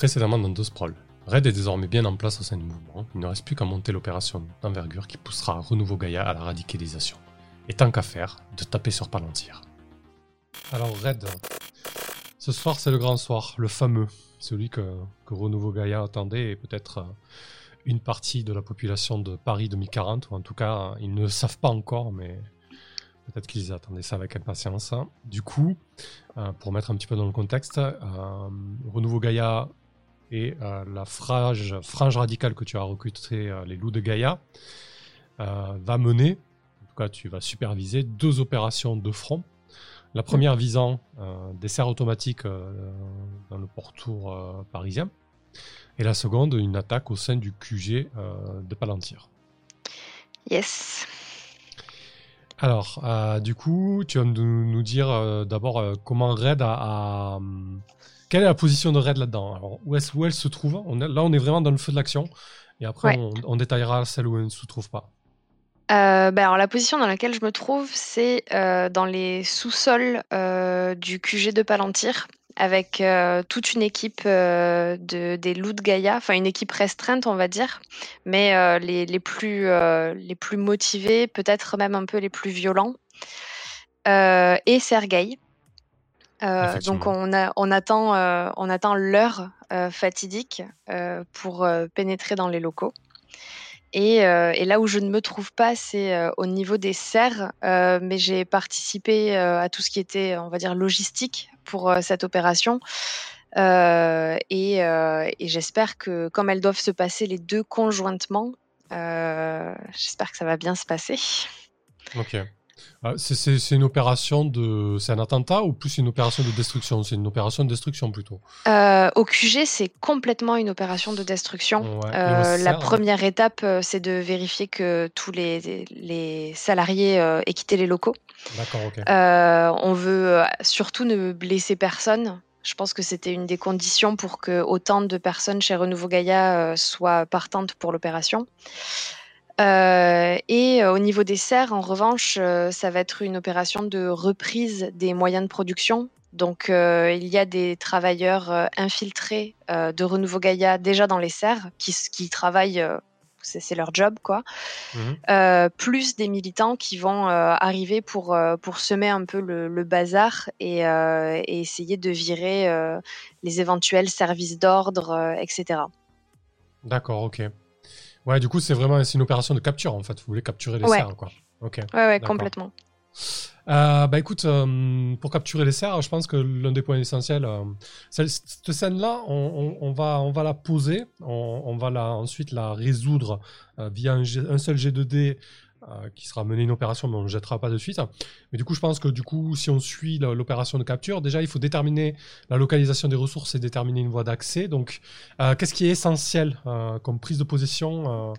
Précédemment 0.00 0.38
dans 0.38 0.48
deux 0.48 0.64
Sprawl. 0.64 0.94
Red 1.26 1.44
est 1.44 1.52
désormais 1.52 1.86
bien 1.86 2.06
en 2.06 2.16
place 2.16 2.40
au 2.40 2.42
sein 2.42 2.56
du 2.56 2.64
mouvement. 2.64 3.04
Il 3.14 3.20
ne 3.20 3.26
reste 3.26 3.44
plus 3.44 3.54
qu'à 3.54 3.66
monter 3.66 3.92
l'opération 3.92 4.46
d'envergure 4.62 5.06
qui 5.06 5.18
poussera 5.18 5.60
Renouveau 5.60 5.98
Gaïa 5.98 6.22
à 6.22 6.32
la 6.32 6.40
radicalisation. 6.40 7.18
Et 7.68 7.74
tant 7.74 7.90
qu'à 7.90 8.00
faire, 8.00 8.38
de 8.56 8.64
taper 8.64 8.92
sur 8.92 9.10
Palantir. 9.10 9.60
Alors 10.72 10.98
Red, 11.02 11.26
ce 12.38 12.50
soir 12.50 12.80
c'est 12.80 12.90
le 12.90 12.96
grand 12.96 13.18
soir, 13.18 13.54
le 13.58 13.68
fameux, 13.68 14.06
celui 14.38 14.70
que, 14.70 14.80
que 15.26 15.34
Renouveau 15.34 15.70
Gaïa 15.70 16.02
attendait 16.02 16.52
et 16.52 16.56
peut-être 16.56 16.98
euh, 17.00 17.12
une 17.84 18.00
partie 18.00 18.42
de 18.42 18.54
la 18.54 18.62
population 18.62 19.18
de 19.18 19.36
Paris 19.36 19.68
2040, 19.68 20.30
ou 20.30 20.34
en 20.34 20.40
tout 20.40 20.54
cas 20.54 20.94
ils 21.00 21.12
ne 21.12 21.20
le 21.20 21.28
savent 21.28 21.58
pas 21.58 21.68
encore, 21.68 22.10
mais 22.10 22.40
peut-être 23.26 23.46
qu'ils 23.46 23.70
attendaient 23.70 24.00
ça 24.00 24.16
avec 24.16 24.34
impatience. 24.34 24.94
Du 25.26 25.42
coup, 25.42 25.76
euh, 26.38 26.52
pour 26.52 26.72
mettre 26.72 26.90
un 26.90 26.94
petit 26.94 27.06
peu 27.06 27.16
dans 27.16 27.26
le 27.26 27.32
contexte, 27.32 27.76
euh, 27.76 27.92
Renouveau 28.86 29.20
Gaïa 29.20 29.68
et 30.30 30.54
euh, 30.62 30.84
la 30.92 31.04
frange, 31.04 31.80
frange 31.80 32.16
radicale 32.16 32.54
que 32.54 32.64
tu 32.64 32.76
as 32.76 32.82
recrutée, 32.82 33.52
les 33.66 33.76
loups 33.76 33.90
de 33.90 34.00
Gaïa, 34.00 34.40
va 35.38 35.96
mener, 35.96 36.38
en 36.82 36.86
tout 36.86 36.94
cas 36.94 37.08
tu 37.08 37.28
vas 37.28 37.40
superviser, 37.40 38.02
deux 38.02 38.40
opérations 38.40 38.96
de 38.96 39.10
front. 39.10 39.42
La 40.12 40.22
première 40.22 40.54
visant 40.54 41.00
des 41.54 41.68
serres 41.68 41.88
automatiques 41.88 42.42
dans 42.44 43.56
le 43.56 43.66
pourtour 43.66 44.66
parisien, 44.70 45.08
et 45.98 46.02
la 46.02 46.12
seconde 46.12 46.54
une 46.54 46.76
attaque 46.76 47.10
au 47.10 47.16
sein 47.16 47.36
du 47.36 47.52
QG 47.52 48.10
de 48.62 48.74
Palantir. 48.74 49.30
Yes. 50.50 51.06
Alors, 52.62 53.00
euh, 53.04 53.40
du 53.40 53.54
coup, 53.54 54.04
tu 54.06 54.18
vas 54.18 54.24
nous, 54.24 54.82
dire 54.82 55.08
euh, 55.08 55.44
d'abord 55.46 55.78
euh, 55.78 55.94
comment 56.04 56.34
Red 56.34 56.60
a, 56.60 57.38
Quelle 58.30 58.42
est 58.42 58.46
la 58.46 58.54
position 58.54 58.92
de 58.92 58.98
Red 58.98 59.18
là-dedans? 59.18 59.80
Où, 59.84 59.96
est 59.96 60.14
où 60.14 60.24
elle 60.24 60.32
se 60.32 60.48
trouve? 60.48 60.76
On 60.86 60.96
Là, 60.96 61.22
on 61.22 61.32
est 61.32 61.38
vraiment 61.38 61.60
dans 61.60 61.70
le 61.70 61.76
feu 61.76 61.92
de 61.92 61.96
l'action. 61.96 62.24
Et 62.80 62.86
après, 62.86 63.18
on, 63.44 63.56
détaillera 63.56 64.06
celle 64.06 64.26
où 64.26 64.38
elle 64.38 64.44
ne 64.44 64.48
se 64.48 64.64
trouve 64.64 64.88
pas. 64.88 65.10
Ben, 65.90 66.38
alors, 66.38 66.56
la 66.56 66.68
position 66.68 66.98
dans 66.98 67.06
laquelle 67.06 67.34
je 67.34 67.44
me 67.44 67.52
trouve, 67.52 67.90
c'est 67.92 68.44
dans 68.50 69.04
les 69.04 69.44
sous-sols 69.44 70.22
du 70.96 71.20
QG 71.20 71.52
de 71.52 71.62
Palantir 71.62 72.28
avec 72.56 73.00
euh, 73.00 73.42
toute 73.48 73.72
une 73.72 73.82
équipe 73.82 74.22
euh, 74.26 74.96
de, 74.98 75.36
des 75.36 75.54
loups 75.54 75.72
de 75.72 75.82
Gaïa, 75.82 76.16
enfin 76.16 76.34
une 76.34 76.46
équipe 76.46 76.72
restreinte, 76.72 77.26
on 77.26 77.34
va 77.34 77.48
dire, 77.48 77.80
mais 78.26 78.54
euh, 78.54 78.78
les, 78.78 79.06
les, 79.06 79.20
plus, 79.20 79.66
les 80.14 80.34
plus 80.34 80.56
motivés, 80.56 81.26
peut-être 81.26 81.76
même 81.78 81.94
un 81.94 82.04
peu 82.04 82.18
les 82.18 82.28
plus 82.28 82.50
violents, 82.50 82.94
et 84.06 84.78
Sergei. 86.40 86.86
donc 86.86 87.06
on, 87.06 87.32
a, 87.32 87.52
on 87.56 87.70
attend, 87.70 88.12
on 88.56 88.70
attend 88.70 88.94
l'heure 88.94 89.50
fatidique 89.90 90.62
pour 91.32 91.68
pénétrer 91.94 92.34
dans 92.34 92.48
les 92.48 92.60
locaux. 92.60 92.92
Et, 93.92 94.16
et, 94.18 94.64
là 94.64 94.80
où 94.80 94.86
je 94.86 94.98
ne 94.98 95.10
me 95.10 95.20
trouve 95.20 95.52
pas, 95.52 95.74
c'est 95.74 96.28
au 96.36 96.46
niveau 96.46 96.76
des 96.76 96.92
serres, 96.92 97.52
mais 97.62 98.18
j'ai 98.18 98.44
participé 98.44 99.36
à 99.36 99.68
tout 99.68 99.82
ce 99.82 99.90
qui 99.90 100.00
était, 100.00 100.36
on 100.38 100.48
va 100.48 100.58
dire, 100.58 100.74
logistique 100.74 101.50
pour 101.64 101.92
cette 102.00 102.24
opération. 102.24 102.80
et, 103.56 104.40
et 104.50 105.48
j'espère 105.48 105.98
que, 105.98 106.28
comme 106.28 106.50
elles 106.50 106.60
doivent 106.60 106.78
se 106.78 106.90
passer 106.90 107.26
les 107.26 107.38
deux 107.38 107.64
conjointement, 107.64 108.52
j'espère 108.90 110.30
que 110.30 110.36
ça 110.36 110.44
va 110.44 110.56
bien 110.56 110.74
se 110.74 110.86
passer. 110.86 111.18
Ok. 112.16 112.36
Ah, 113.02 113.14
c'est 113.16 113.70
une 113.70 113.82
opération 113.82 114.44
de. 114.44 114.98
C'est 114.98 115.12
un 115.12 115.18
attentat 115.18 115.62
ou 115.62 115.72
plus 115.72 115.98
une 115.98 116.08
opération 116.08 116.42
de 116.42 116.50
destruction? 116.50 117.02
C'est 117.02 117.14
une 117.14 117.26
opération 117.26 117.64
de 117.64 117.68
destruction 117.68 118.10
plutôt. 118.10 118.40
Euh, 118.68 119.10
au 119.16 119.24
QG, 119.24 119.64
c'est 119.64 119.90
complètement 120.00 120.56
une 120.56 120.68
opération 120.68 121.12
de 121.12 121.22
destruction. 121.22 122.00
Euh, 122.12 122.58
la 122.58 122.74
première 122.74 123.24
étape, 123.24 123.60
euh, 123.62 123.80
c'est 123.82 124.00
de 124.00 124.12
vérifier 124.12 124.68
que 124.68 125.08
tous 125.14 125.32
les, 125.32 125.86
les 125.90 126.52
salariés 126.54 127.14
aient 127.46 127.54
quitté 127.54 127.76
les 127.76 127.86
locaux. 127.86 128.14
D'accord, 128.56 128.82
ok. 128.86 129.02
on 129.82 129.92
veut 129.94 130.42
surtout 130.60 131.04
ne 131.04 131.32
blesser 131.32 131.76
personne. 131.76 132.40
Je 132.62 132.74
pense 132.74 132.92
que 132.92 133.00
c'était 133.00 133.32
une 133.32 133.46
des 133.46 133.56
conditions 133.56 134.16
pour 134.16 134.38
que 134.38 134.60
autant 134.60 135.00
de 135.00 135.16
personnes 135.16 135.62
chez 135.62 135.74
Renouveau 135.74 136.08
Gaïa 136.08 136.74
soient 136.76 137.24
partantes 137.24 137.72
pour 137.72 137.92
l'opération. 137.92 138.46
Euh, 139.60 140.38
et 140.48 140.82
euh, 140.82 140.92
au 140.92 140.98
niveau 140.98 141.22
des 141.22 141.36
serres, 141.36 141.72
en 141.72 141.80
revanche, 141.80 142.38
euh, 142.40 142.70
ça 142.70 142.90
va 142.90 143.00
être 143.00 143.22
une 143.22 143.36
opération 143.36 143.82
de 143.82 144.08
reprise 144.08 144.90
des 144.94 145.12
moyens 145.12 145.42
de 145.42 145.48
production. 145.48 146.08
Donc, 146.32 146.66
il 146.68 147.26
y 147.26 147.38
a 147.38 147.44
des 147.44 147.76
travailleurs 147.76 148.68
infiltrés 148.76 149.56
de 149.68 150.04
Renouveau 150.04 150.38
Gaïa 150.38 150.78
déjà 150.78 151.08
dans 151.08 151.18
les 151.18 151.28
serres 151.28 151.70
qui, 151.76 151.92
qui 152.12 152.30
travaillent 152.30 152.86
c'est 153.42 153.74
leur 153.74 153.92
job, 153.92 154.18
quoi. 154.22 154.44
Mhm. 154.94 155.70
plus 155.76 156.14
des 156.14 156.28
militants 156.28 156.76
qui 156.76 156.98
vont 156.98 157.26
arriver 157.26 158.00
pour, 158.00 158.38
pour 158.62 158.78
semer 158.78 159.08
un 159.08 159.24
peu 159.24 159.40
le, 159.40 159.82
bazar 159.82 160.48
et, 160.60 160.82
et, 160.82 161.60
essayer 161.60 161.96
de 161.96 162.10
virer 162.10 162.72
les 163.42 163.60
éventuels 163.60 164.08
services 164.08 164.56
d'ordre, 164.56 165.34
etc. 165.40 165.80
D'accord, 166.84 167.24
ok. 167.24 167.42
Ouais, 168.26 168.40
du 168.40 168.48
coup, 168.48 168.60
c'est 168.60 168.74
vraiment 168.74 169.02
une 169.02 169.22
opération 169.22 169.54
de 169.54 169.60
capture 169.60 169.94
en 169.94 170.02
fait. 170.02 170.18
Vous 170.20 170.26
voulez 170.28 170.42
capturer 170.42 170.78
les 170.78 170.86
cerfs, 170.86 171.16
quoi. 171.16 171.30
Ok. 171.60 171.80
Ouais, 171.94 172.06
ouais, 172.06 172.20
complètement. 172.20 172.72
Euh, 173.68 174.06
bah 174.06 174.18
écoute, 174.18 174.44
euh, 174.46 175.14
pour 175.16 175.30
capturer 175.30 175.64
les 175.64 175.72
cerfs, 175.72 176.00
je 176.02 176.08
pense 176.08 176.26
que 176.26 176.36
l'un 176.36 176.72
des 176.72 176.82
points 176.82 176.98
essentiels, 176.98 177.44
euh, 177.44 177.64
cette 178.08 178.72
scène-là, 178.72 179.22
on, 179.26 179.92
va, 179.92 180.20
on 180.20 180.32
va 180.32 180.42
la 180.42 180.54
poser, 180.54 181.04
on, 181.20 181.76
va 181.76 181.90
la, 181.90 182.06
ensuite 182.06 182.52
la 182.52 182.72
résoudre 182.72 183.40
via 183.78 184.14
un, 184.14 184.22
un, 184.22 184.58
seul 184.58 184.76
G2D 184.76 185.14
euh, 185.14 185.34
qui 186.14 186.28
sera 186.28 186.44
mener 186.44 186.62
une 186.62 186.70
opération, 186.70 187.08
mais 187.08 187.16
on 187.16 187.22
ne 187.22 187.28
jettera 187.28 187.58
pas 187.58 187.70
de 187.70 187.78
suite. 187.78 188.00
Mais 188.52 188.58
du 188.58 188.64
coup, 188.64 188.74
je 188.74 188.80
pense 188.80 188.98
que 188.98 189.08
du 189.08 189.22
coup, 189.22 189.56
si 189.56 189.70
on 189.70 189.80
suit 189.80 190.18
l'opération 190.18 190.78
de 190.78 190.84
capture, 190.84 191.22
déjà, 191.22 191.40
il 191.40 191.48
faut 191.48 191.58
déterminer 191.58 192.16
la 192.48 192.56
localisation 192.56 193.08
des 193.08 193.16
ressources 193.16 193.54
et 193.54 193.58
déterminer 193.58 194.00
une 194.00 194.08
voie 194.08 194.24
d'accès. 194.24 194.68
Donc, 194.68 195.00
euh, 195.40 195.54
qu'est-ce 195.54 195.74
qui 195.74 195.86
est 195.86 195.90
essentiel 195.90 196.58
euh, 196.66 196.98
comme 196.98 197.18
prise 197.18 197.38
de 197.38 197.44
possession, 197.44 198.34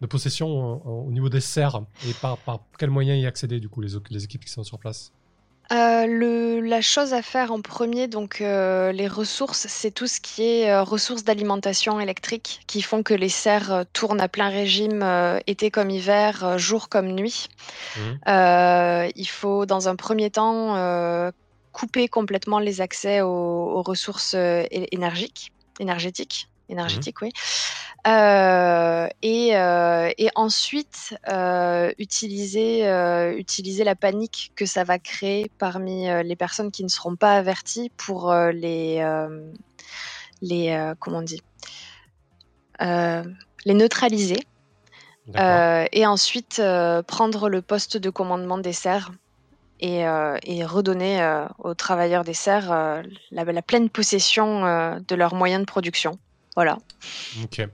de 0.00 0.06
possession 0.06 0.86
au 1.06 1.10
niveau 1.10 1.28
des 1.28 1.40
serres 1.40 1.82
et 2.08 2.12
par, 2.14 2.38
par 2.38 2.60
quels 2.78 2.90
moyens 2.90 3.22
y 3.22 3.26
accéder, 3.26 3.60
du 3.60 3.68
coup, 3.68 3.80
les 3.80 4.24
équipes 4.24 4.44
qui 4.44 4.50
sont 4.50 4.64
sur 4.64 4.78
place? 4.78 5.12
Euh, 5.72 6.06
le 6.06 6.60
la 6.60 6.80
chose 6.80 7.14
à 7.14 7.22
faire 7.22 7.52
en 7.52 7.60
premier, 7.60 8.08
donc 8.08 8.40
euh, 8.40 8.90
les 8.92 9.06
ressources, 9.06 9.66
c'est 9.68 9.92
tout 9.92 10.06
ce 10.06 10.20
qui 10.20 10.42
est, 10.42 10.70
euh, 10.70 10.82
ressources 10.82 11.22
d'alimentation 11.22 12.00
électrique 12.00 12.60
qui 12.66 12.82
font 12.82 13.02
que 13.02 13.14
les 13.14 13.28
serres, 13.28 13.84
tournent 13.92 14.20
à 14.20 14.28
plein 14.28 14.48
régime, 14.48 15.04
été 15.46 15.70
comme 15.70 15.90
hiver, 15.90 16.58
jour 16.58 16.88
comme 16.88 17.08
nuit. 17.08 17.48
Mmh. 17.96 19.10
il 19.16 19.28
faut 19.28 19.66
dans 19.66 19.88
un 19.88 19.96
premier 19.96 20.30
temps, 20.30 21.32
couper 21.72 22.08
complètement 22.08 22.58
les 22.58 22.80
accès 22.80 23.20
aux 23.20 23.82
ressources, 23.82 24.34
énergiques 24.34 25.52
énergétiques 25.78 26.48
énergétiques, 26.70 27.20
oui. 27.22 27.32
Euh, 28.06 29.08
et, 29.20 29.56
euh, 29.56 30.10
et, 30.16 30.30
ensuite, 30.34 31.14
euh, 31.28 31.92
utiliser, 31.98 32.86
utiliser 33.36 33.84
la 33.84 33.94
panique 33.94 34.52
que 34.56 34.66
ça 34.66 34.84
va 34.84 34.98
créer 34.98 35.50
parmi 35.58 36.06
les 36.24 36.36
personnes 36.36 36.70
qui 36.70 36.82
ne 36.82 36.88
seront 36.88 37.16
pas 37.16 37.34
averties 37.34 37.90
pour 37.96 38.32
les, 38.34 39.04
les 40.40 40.92
comment 40.98 41.18
on 41.18 41.22
dit, 41.22 41.42
les 42.80 43.74
neutraliser. 43.74 44.40
et 45.34 46.06
ensuite, 46.06 46.62
prendre 47.06 47.48
le 47.48 47.62
poste 47.62 47.96
de 47.96 48.10
commandement 48.10 48.58
des 48.58 48.72
serres 48.72 49.10
et, 49.80 50.00
et, 50.44 50.64
redonner 50.64 51.44
aux 51.58 51.74
travailleurs 51.74 52.24
des 52.24 52.34
serres 52.34 53.02
la, 53.30 53.44
la, 53.44 53.62
pleine 53.62 53.90
possession 53.90 55.00
de 55.06 55.14
leurs 55.14 55.34
moyens 55.34 55.60
de 55.60 55.66
production. 55.66 56.18
Voilà. 56.60 56.76
Ok. 57.42 57.66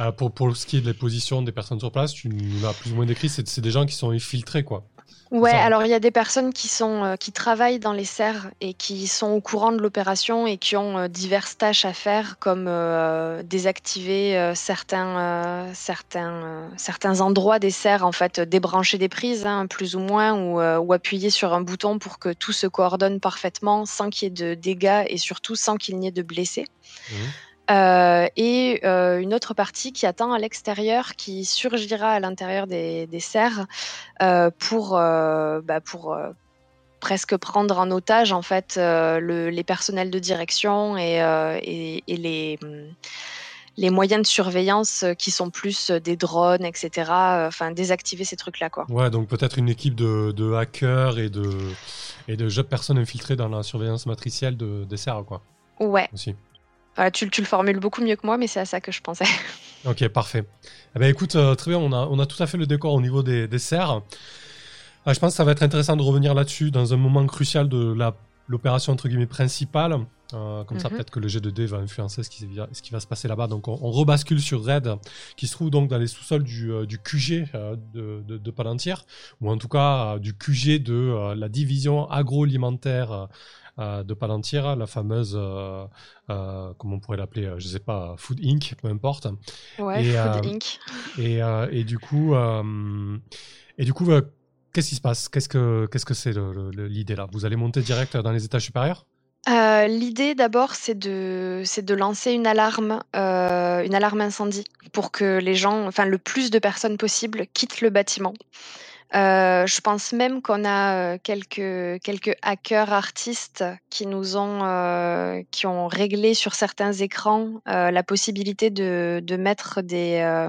Euh, 0.00 0.12
pour, 0.12 0.30
pour 0.30 0.54
ce 0.54 0.66
qui 0.66 0.76
est 0.76 0.80
de 0.82 0.86
la 0.86 0.92
position 0.92 1.40
des 1.40 1.50
personnes 1.50 1.80
sur 1.80 1.90
place, 1.90 2.12
tu 2.12 2.28
nous 2.28 2.66
as 2.66 2.74
plus 2.74 2.92
ou 2.92 2.94
moins 2.94 3.06
décrit, 3.06 3.30
c'est 3.30 3.60
des 3.60 3.70
gens 3.70 3.86
qui 3.86 3.94
sont 3.94 4.10
infiltrés, 4.10 4.64
quoi. 4.64 4.84
Ouais, 5.30 5.50
alors 5.50 5.82
il 5.84 5.88
y 5.88 5.94
a 5.94 6.00
des 6.00 6.10
personnes 6.10 6.52
qui 6.52 6.68
sont 6.68 7.02
euh, 7.02 7.16
qui 7.16 7.32
travaillent 7.32 7.78
dans 7.78 7.94
les 7.94 8.04
serres 8.04 8.50
et 8.60 8.74
qui 8.74 9.06
sont 9.06 9.28
au 9.28 9.40
courant 9.40 9.72
de 9.72 9.78
l'opération 9.78 10.46
et 10.46 10.58
qui 10.58 10.76
ont 10.76 10.98
euh, 10.98 11.08
diverses 11.08 11.56
tâches 11.56 11.86
à 11.86 11.94
faire, 11.94 12.38
comme 12.38 12.70
désactiver 13.44 14.52
certains 14.54 15.72
certains 15.72 16.68
certains 16.76 17.22
endroits 17.22 17.58
des 17.58 17.70
serres, 17.70 18.04
en 18.04 18.12
fait, 18.12 18.40
débrancher 18.40 18.98
des 18.98 19.08
prises, 19.08 19.46
hein, 19.46 19.66
plus 19.66 19.96
ou 19.96 20.00
moins, 20.00 20.34
ou, 20.34 20.60
ou, 20.60 20.92
appuyer 20.92 21.30
sur 21.30 21.54
un 21.54 21.62
bouton 21.62 21.98
pour 21.98 22.18
que 22.18 22.34
tout 22.34 22.52
se 22.52 22.66
coordonne 22.66 23.20
parfaitement, 23.20 23.86
sans 23.86 24.10
qu'il 24.10 24.26
y 24.26 24.26
ait 24.26 24.48
de 24.48 24.54
dégâts 24.54 25.04
et 25.08 25.16
surtout 25.16 25.56
sans 25.56 25.76
qu'il 25.76 25.98
n'y 25.98 26.08
ait 26.08 26.12
de 26.12 26.22
blessés. 26.22 26.66
Mmh. 27.10 27.14
Euh, 27.70 28.26
et 28.36 28.80
euh, 28.84 29.18
une 29.18 29.32
autre 29.32 29.54
partie 29.54 29.92
qui 29.92 30.06
attend 30.06 30.32
à 30.32 30.38
l'extérieur, 30.38 31.14
qui 31.16 31.44
surgira 31.44 32.10
à 32.10 32.20
l'intérieur 32.20 32.66
des, 32.66 33.06
des 33.06 33.20
serres 33.20 33.66
euh, 34.22 34.50
pour, 34.58 34.90
bah, 34.92 35.80
pour 35.84 36.16
presque 37.00 37.36
prendre 37.36 37.78
en 37.78 37.90
otage 37.90 38.32
en 38.32 38.42
fait 38.42 38.76
les 38.76 39.64
personnels 39.64 40.10
de 40.10 40.18
direction 40.18 40.96
et, 40.96 41.18
et 42.06 42.16
les 42.16 42.58
les 43.76 43.90
moyens 43.90 44.22
de 44.22 44.26
surveillance 44.28 45.04
qui 45.18 45.32
sont 45.32 45.50
plus 45.50 45.90
des 45.90 46.14
drones, 46.14 46.64
etc. 46.64 47.10
Enfin, 47.48 47.72
désactiver 47.72 48.22
ces 48.22 48.36
trucs-là, 48.36 48.70
quoi. 48.70 48.86
Ouais, 48.88 49.10
donc 49.10 49.26
peut-être 49.26 49.58
une 49.58 49.68
équipe 49.68 49.96
de, 49.96 50.54
hackers 50.54 51.18
et 51.18 51.28
de, 51.28 51.50
et 52.28 52.36
de 52.36 52.48
jeunes 52.48 52.66
personnes 52.66 52.98
infiltrées 52.98 53.34
dans 53.34 53.48
la 53.48 53.64
surveillance 53.64 54.06
matricielle 54.06 54.56
de, 54.56 54.84
des 54.84 54.96
serres, 54.96 55.24
quoi. 55.26 55.42
Ouais. 55.80 56.08
Aussi. 56.12 56.36
Tu, 57.12 57.30
tu, 57.30 57.40
le 57.40 57.46
formules 57.46 57.78
beaucoup 57.80 58.02
mieux 58.02 58.16
que 58.16 58.26
moi, 58.26 58.36
mais 58.36 58.46
c'est 58.46 58.60
à 58.60 58.64
ça 58.64 58.80
que 58.80 58.92
je 58.92 59.00
pensais. 59.00 59.26
ok, 59.84 60.08
parfait. 60.08 60.44
Eh 60.96 60.98
ben, 60.98 61.08
écoute, 61.08 61.36
très 61.56 61.70
bien, 61.70 61.78
on 61.78 61.92
a, 61.92 62.06
on 62.10 62.18
a 62.18 62.26
tout 62.26 62.42
à 62.42 62.46
fait 62.46 62.58
le 62.58 62.66
décor 62.66 62.94
au 62.94 63.00
niveau 63.00 63.22
des, 63.22 63.58
serres. 63.58 64.02
je 65.06 65.18
pense 65.18 65.32
que 65.32 65.36
ça 65.36 65.44
va 65.44 65.52
être 65.52 65.62
intéressant 65.62 65.96
de 65.96 66.02
revenir 66.02 66.34
là-dessus 66.34 66.70
dans 66.70 66.94
un 66.94 66.96
moment 66.96 67.24
crucial 67.26 67.68
de 67.68 67.96
l'opération 68.48 68.92
entre 68.92 69.08
guillemets 69.08 69.26
principale. 69.26 69.98
Euh, 70.32 70.64
comme 70.64 70.80
ça, 70.80 70.88
mhm. 70.88 70.96
peut-être 70.96 71.10
que 71.10 71.20
le 71.20 71.28
G2D 71.28 71.66
va 71.66 71.78
influencer 71.78 72.22
ce 72.22 72.30
qui, 72.30 72.48
ce 72.72 72.82
qui 72.82 72.90
va 72.90 73.00
se 73.00 73.06
passer 73.06 73.28
là-bas. 73.28 73.46
Donc, 73.46 73.68
on, 73.68 73.90
rebascule 73.90 74.40
sur 74.40 74.64
Red, 74.64 74.94
qui 75.36 75.46
se 75.46 75.52
trouve 75.52 75.70
donc 75.70 75.88
dans 75.88 75.98
les 75.98 76.06
sous-sols 76.06 76.42
du, 76.42 76.72
euh, 76.72 76.86
du, 76.86 76.98
QG 76.98 77.48
euh, 77.54 77.76
de, 77.92 78.22
de, 78.26 78.38
de, 78.38 78.50
Palantir, 78.50 79.04
ou 79.40 79.50
en 79.50 79.58
tout 79.58 79.68
cas 79.68 80.18
du 80.18 80.34
QG 80.34 80.82
de 80.82 81.34
la 81.34 81.48
division 81.48 82.10
agroalimentaire 82.10 83.28
de 83.78 84.14
Palantir, 84.14 84.76
la 84.76 84.86
fameuse, 84.86 85.38
comment 86.28 86.96
on 86.96 87.00
pourrait 87.00 87.18
l'appeler, 87.18 87.52
je 87.58 87.68
sais 87.68 87.80
pas, 87.80 88.14
Food 88.18 88.40
Inc., 88.44 88.74
peu 88.80 88.88
importe. 88.88 89.26
Ouais, 89.78 90.04
Food 90.04 90.46
Inc. 90.46 90.78
Et, 91.18 91.40
et, 91.70 91.84
du 91.84 91.98
coup, 91.98 92.34
et 93.78 93.84
du 93.84 93.92
coup 93.92 94.10
Qu'est-ce 94.74 94.88
qui 94.88 94.96
se 94.96 95.00
passe? 95.00 95.28
Qu'est-ce 95.28 95.48
que 95.48 95.86
qu'est-ce 95.86 96.04
que 96.04 96.14
c'est 96.14 96.34
l'idée 96.72 97.14
là? 97.14 97.28
Vous 97.30 97.44
allez 97.44 97.54
monter 97.54 97.80
direct 97.80 98.16
dans 98.16 98.32
les 98.32 98.44
étages 98.44 98.64
supérieurs? 98.64 99.06
Euh, 99.48 99.86
L'idée 99.86 100.34
d'abord, 100.34 100.74
c'est 100.74 100.98
de 100.98 101.62
c'est 101.64 101.84
de 101.84 101.94
lancer 101.94 102.32
une 102.32 102.44
alarme, 102.44 103.00
euh, 103.14 103.84
une 103.84 103.94
alarme 103.94 104.20
incendie 104.20 104.64
pour 104.92 105.12
que 105.12 105.38
les 105.38 105.54
gens, 105.54 105.86
enfin 105.86 106.06
le 106.06 106.18
plus 106.18 106.50
de 106.50 106.58
personnes 106.58 106.96
possible 106.96 107.46
quittent 107.54 107.82
le 107.82 107.90
bâtiment. 107.90 108.34
Euh, 109.14 109.66
je 109.66 109.80
pense 109.80 110.12
même 110.12 110.42
qu'on 110.42 110.64
a 110.64 111.18
quelques, 111.18 112.00
quelques 112.02 112.34
hackers 112.42 112.92
artistes 112.92 113.64
qui 113.90 114.06
nous 114.06 114.36
ont, 114.36 115.44
qui 115.50 115.66
ont 115.66 115.86
réglé 115.86 116.34
sur 116.34 116.54
certains 116.54 116.92
écrans 116.92 117.60
la 117.66 118.02
possibilité 118.02 118.70
de, 118.70 119.20
de 119.22 119.36
mettre 119.36 119.82
des, 119.82 120.48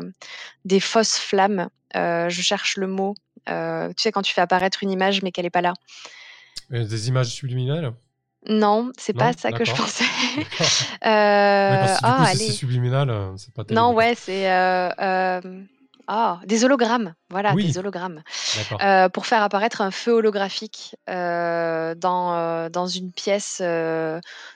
des 0.65 0.79
fausses 0.79 1.17
flammes. 1.17 1.69
je 1.93 2.41
cherche 2.41 2.77
le 2.77 2.87
mot. 2.87 3.15
Euh, 3.49 3.89
tu 3.89 4.03
sais, 4.03 4.11
quand 4.11 4.21
tu 4.21 4.33
fais 4.33 4.41
apparaître 4.41 4.79
une 4.81 4.91
image 4.91 5.21
mais 5.21 5.31
qu'elle 5.31 5.45
n'est 5.45 5.51
pas 5.51 5.61
là. 5.61 5.73
Des 6.69 7.07
images 7.07 7.27
subliminales? 7.27 7.93
Non, 8.47 8.91
c'est 8.97 9.13
pas 9.13 9.33
ça 9.33 9.51
que 9.51 9.65
je 9.65 9.73
pensais. 9.73 10.03
euh, 11.05 11.95
ah, 12.03 12.31
c'est 12.35 12.51
subliminal, 12.51 13.09
euh, 13.09 13.31
c'est 13.37 13.51
pas 13.53 13.63
Non, 13.71 13.93
ouais, 13.93 14.13
c'est 14.15 14.51
euh, 14.51 15.41
ah, 16.07 16.39
des 16.45 16.63
hologrammes. 16.63 17.13
Voilà, 17.29 17.53
des 17.53 17.77
hologrammes. 17.77 18.21
pour 19.13 19.25
faire 19.25 19.43
apparaître 19.43 19.81
un 19.81 19.91
feu 19.91 20.13
holographique 20.13 20.95
dans, 21.07 22.69
dans 22.71 22.87
une 22.87 23.11
pièce, 23.11 23.61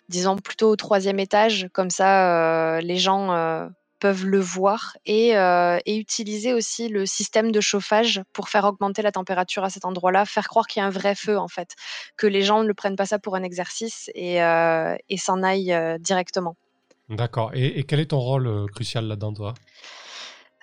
disons 0.09 0.37
plutôt 0.37 0.69
au 0.69 0.75
troisième 0.75 1.19
étage. 1.19 1.67
Comme 1.73 1.89
ça, 1.89 2.79
les 2.81 2.97
gens 2.97 3.69
peuvent 3.99 4.25
le 4.25 4.39
voir 4.39 4.97
euh, 5.07 5.79
et, 5.85 5.97
utiliser 5.97 6.53
aussi 6.53 6.87
le 6.87 7.05
système 7.05 7.51
de 7.51 7.59
chauffage 7.61 8.21
pour 8.33 8.49
faire 8.49 8.65
augmenter 8.65 9.01
la 9.01 9.11
température 9.11 9.63
à 9.63 9.69
cet 9.69 9.85
endroit-là, 9.85 10.25
faire 10.25 10.47
croire 10.47 10.67
qu'il 10.67 10.79
y 10.79 10.83
a 10.83 10.87
un 10.87 10.91
vrai 10.91 11.15
feu 11.15 11.37
en 11.37 11.47
fait, 11.47 11.75
que 12.17 12.25
les 12.25 12.41
gens 12.41 12.63
ne 12.63 12.73
prennent 12.73 12.95
pas 12.95 13.05
ça 13.05 13.19
pour 13.19 13.35
un 13.35 13.43
exercice 13.43 14.09
et, 14.15 14.41
euh, 14.41 14.95
s'en 15.17 15.43
aillent 15.43 15.73
euh, 15.73 15.97
directement. 15.97 16.55
D'accord. 17.09 17.51
Et, 17.53 17.83
quel 17.83 17.99
est 17.99 18.07
ton 18.07 18.19
rôle 18.19 18.67
crucial 18.71 19.05
là-dedans, 19.05 19.33
toi? 19.33 19.53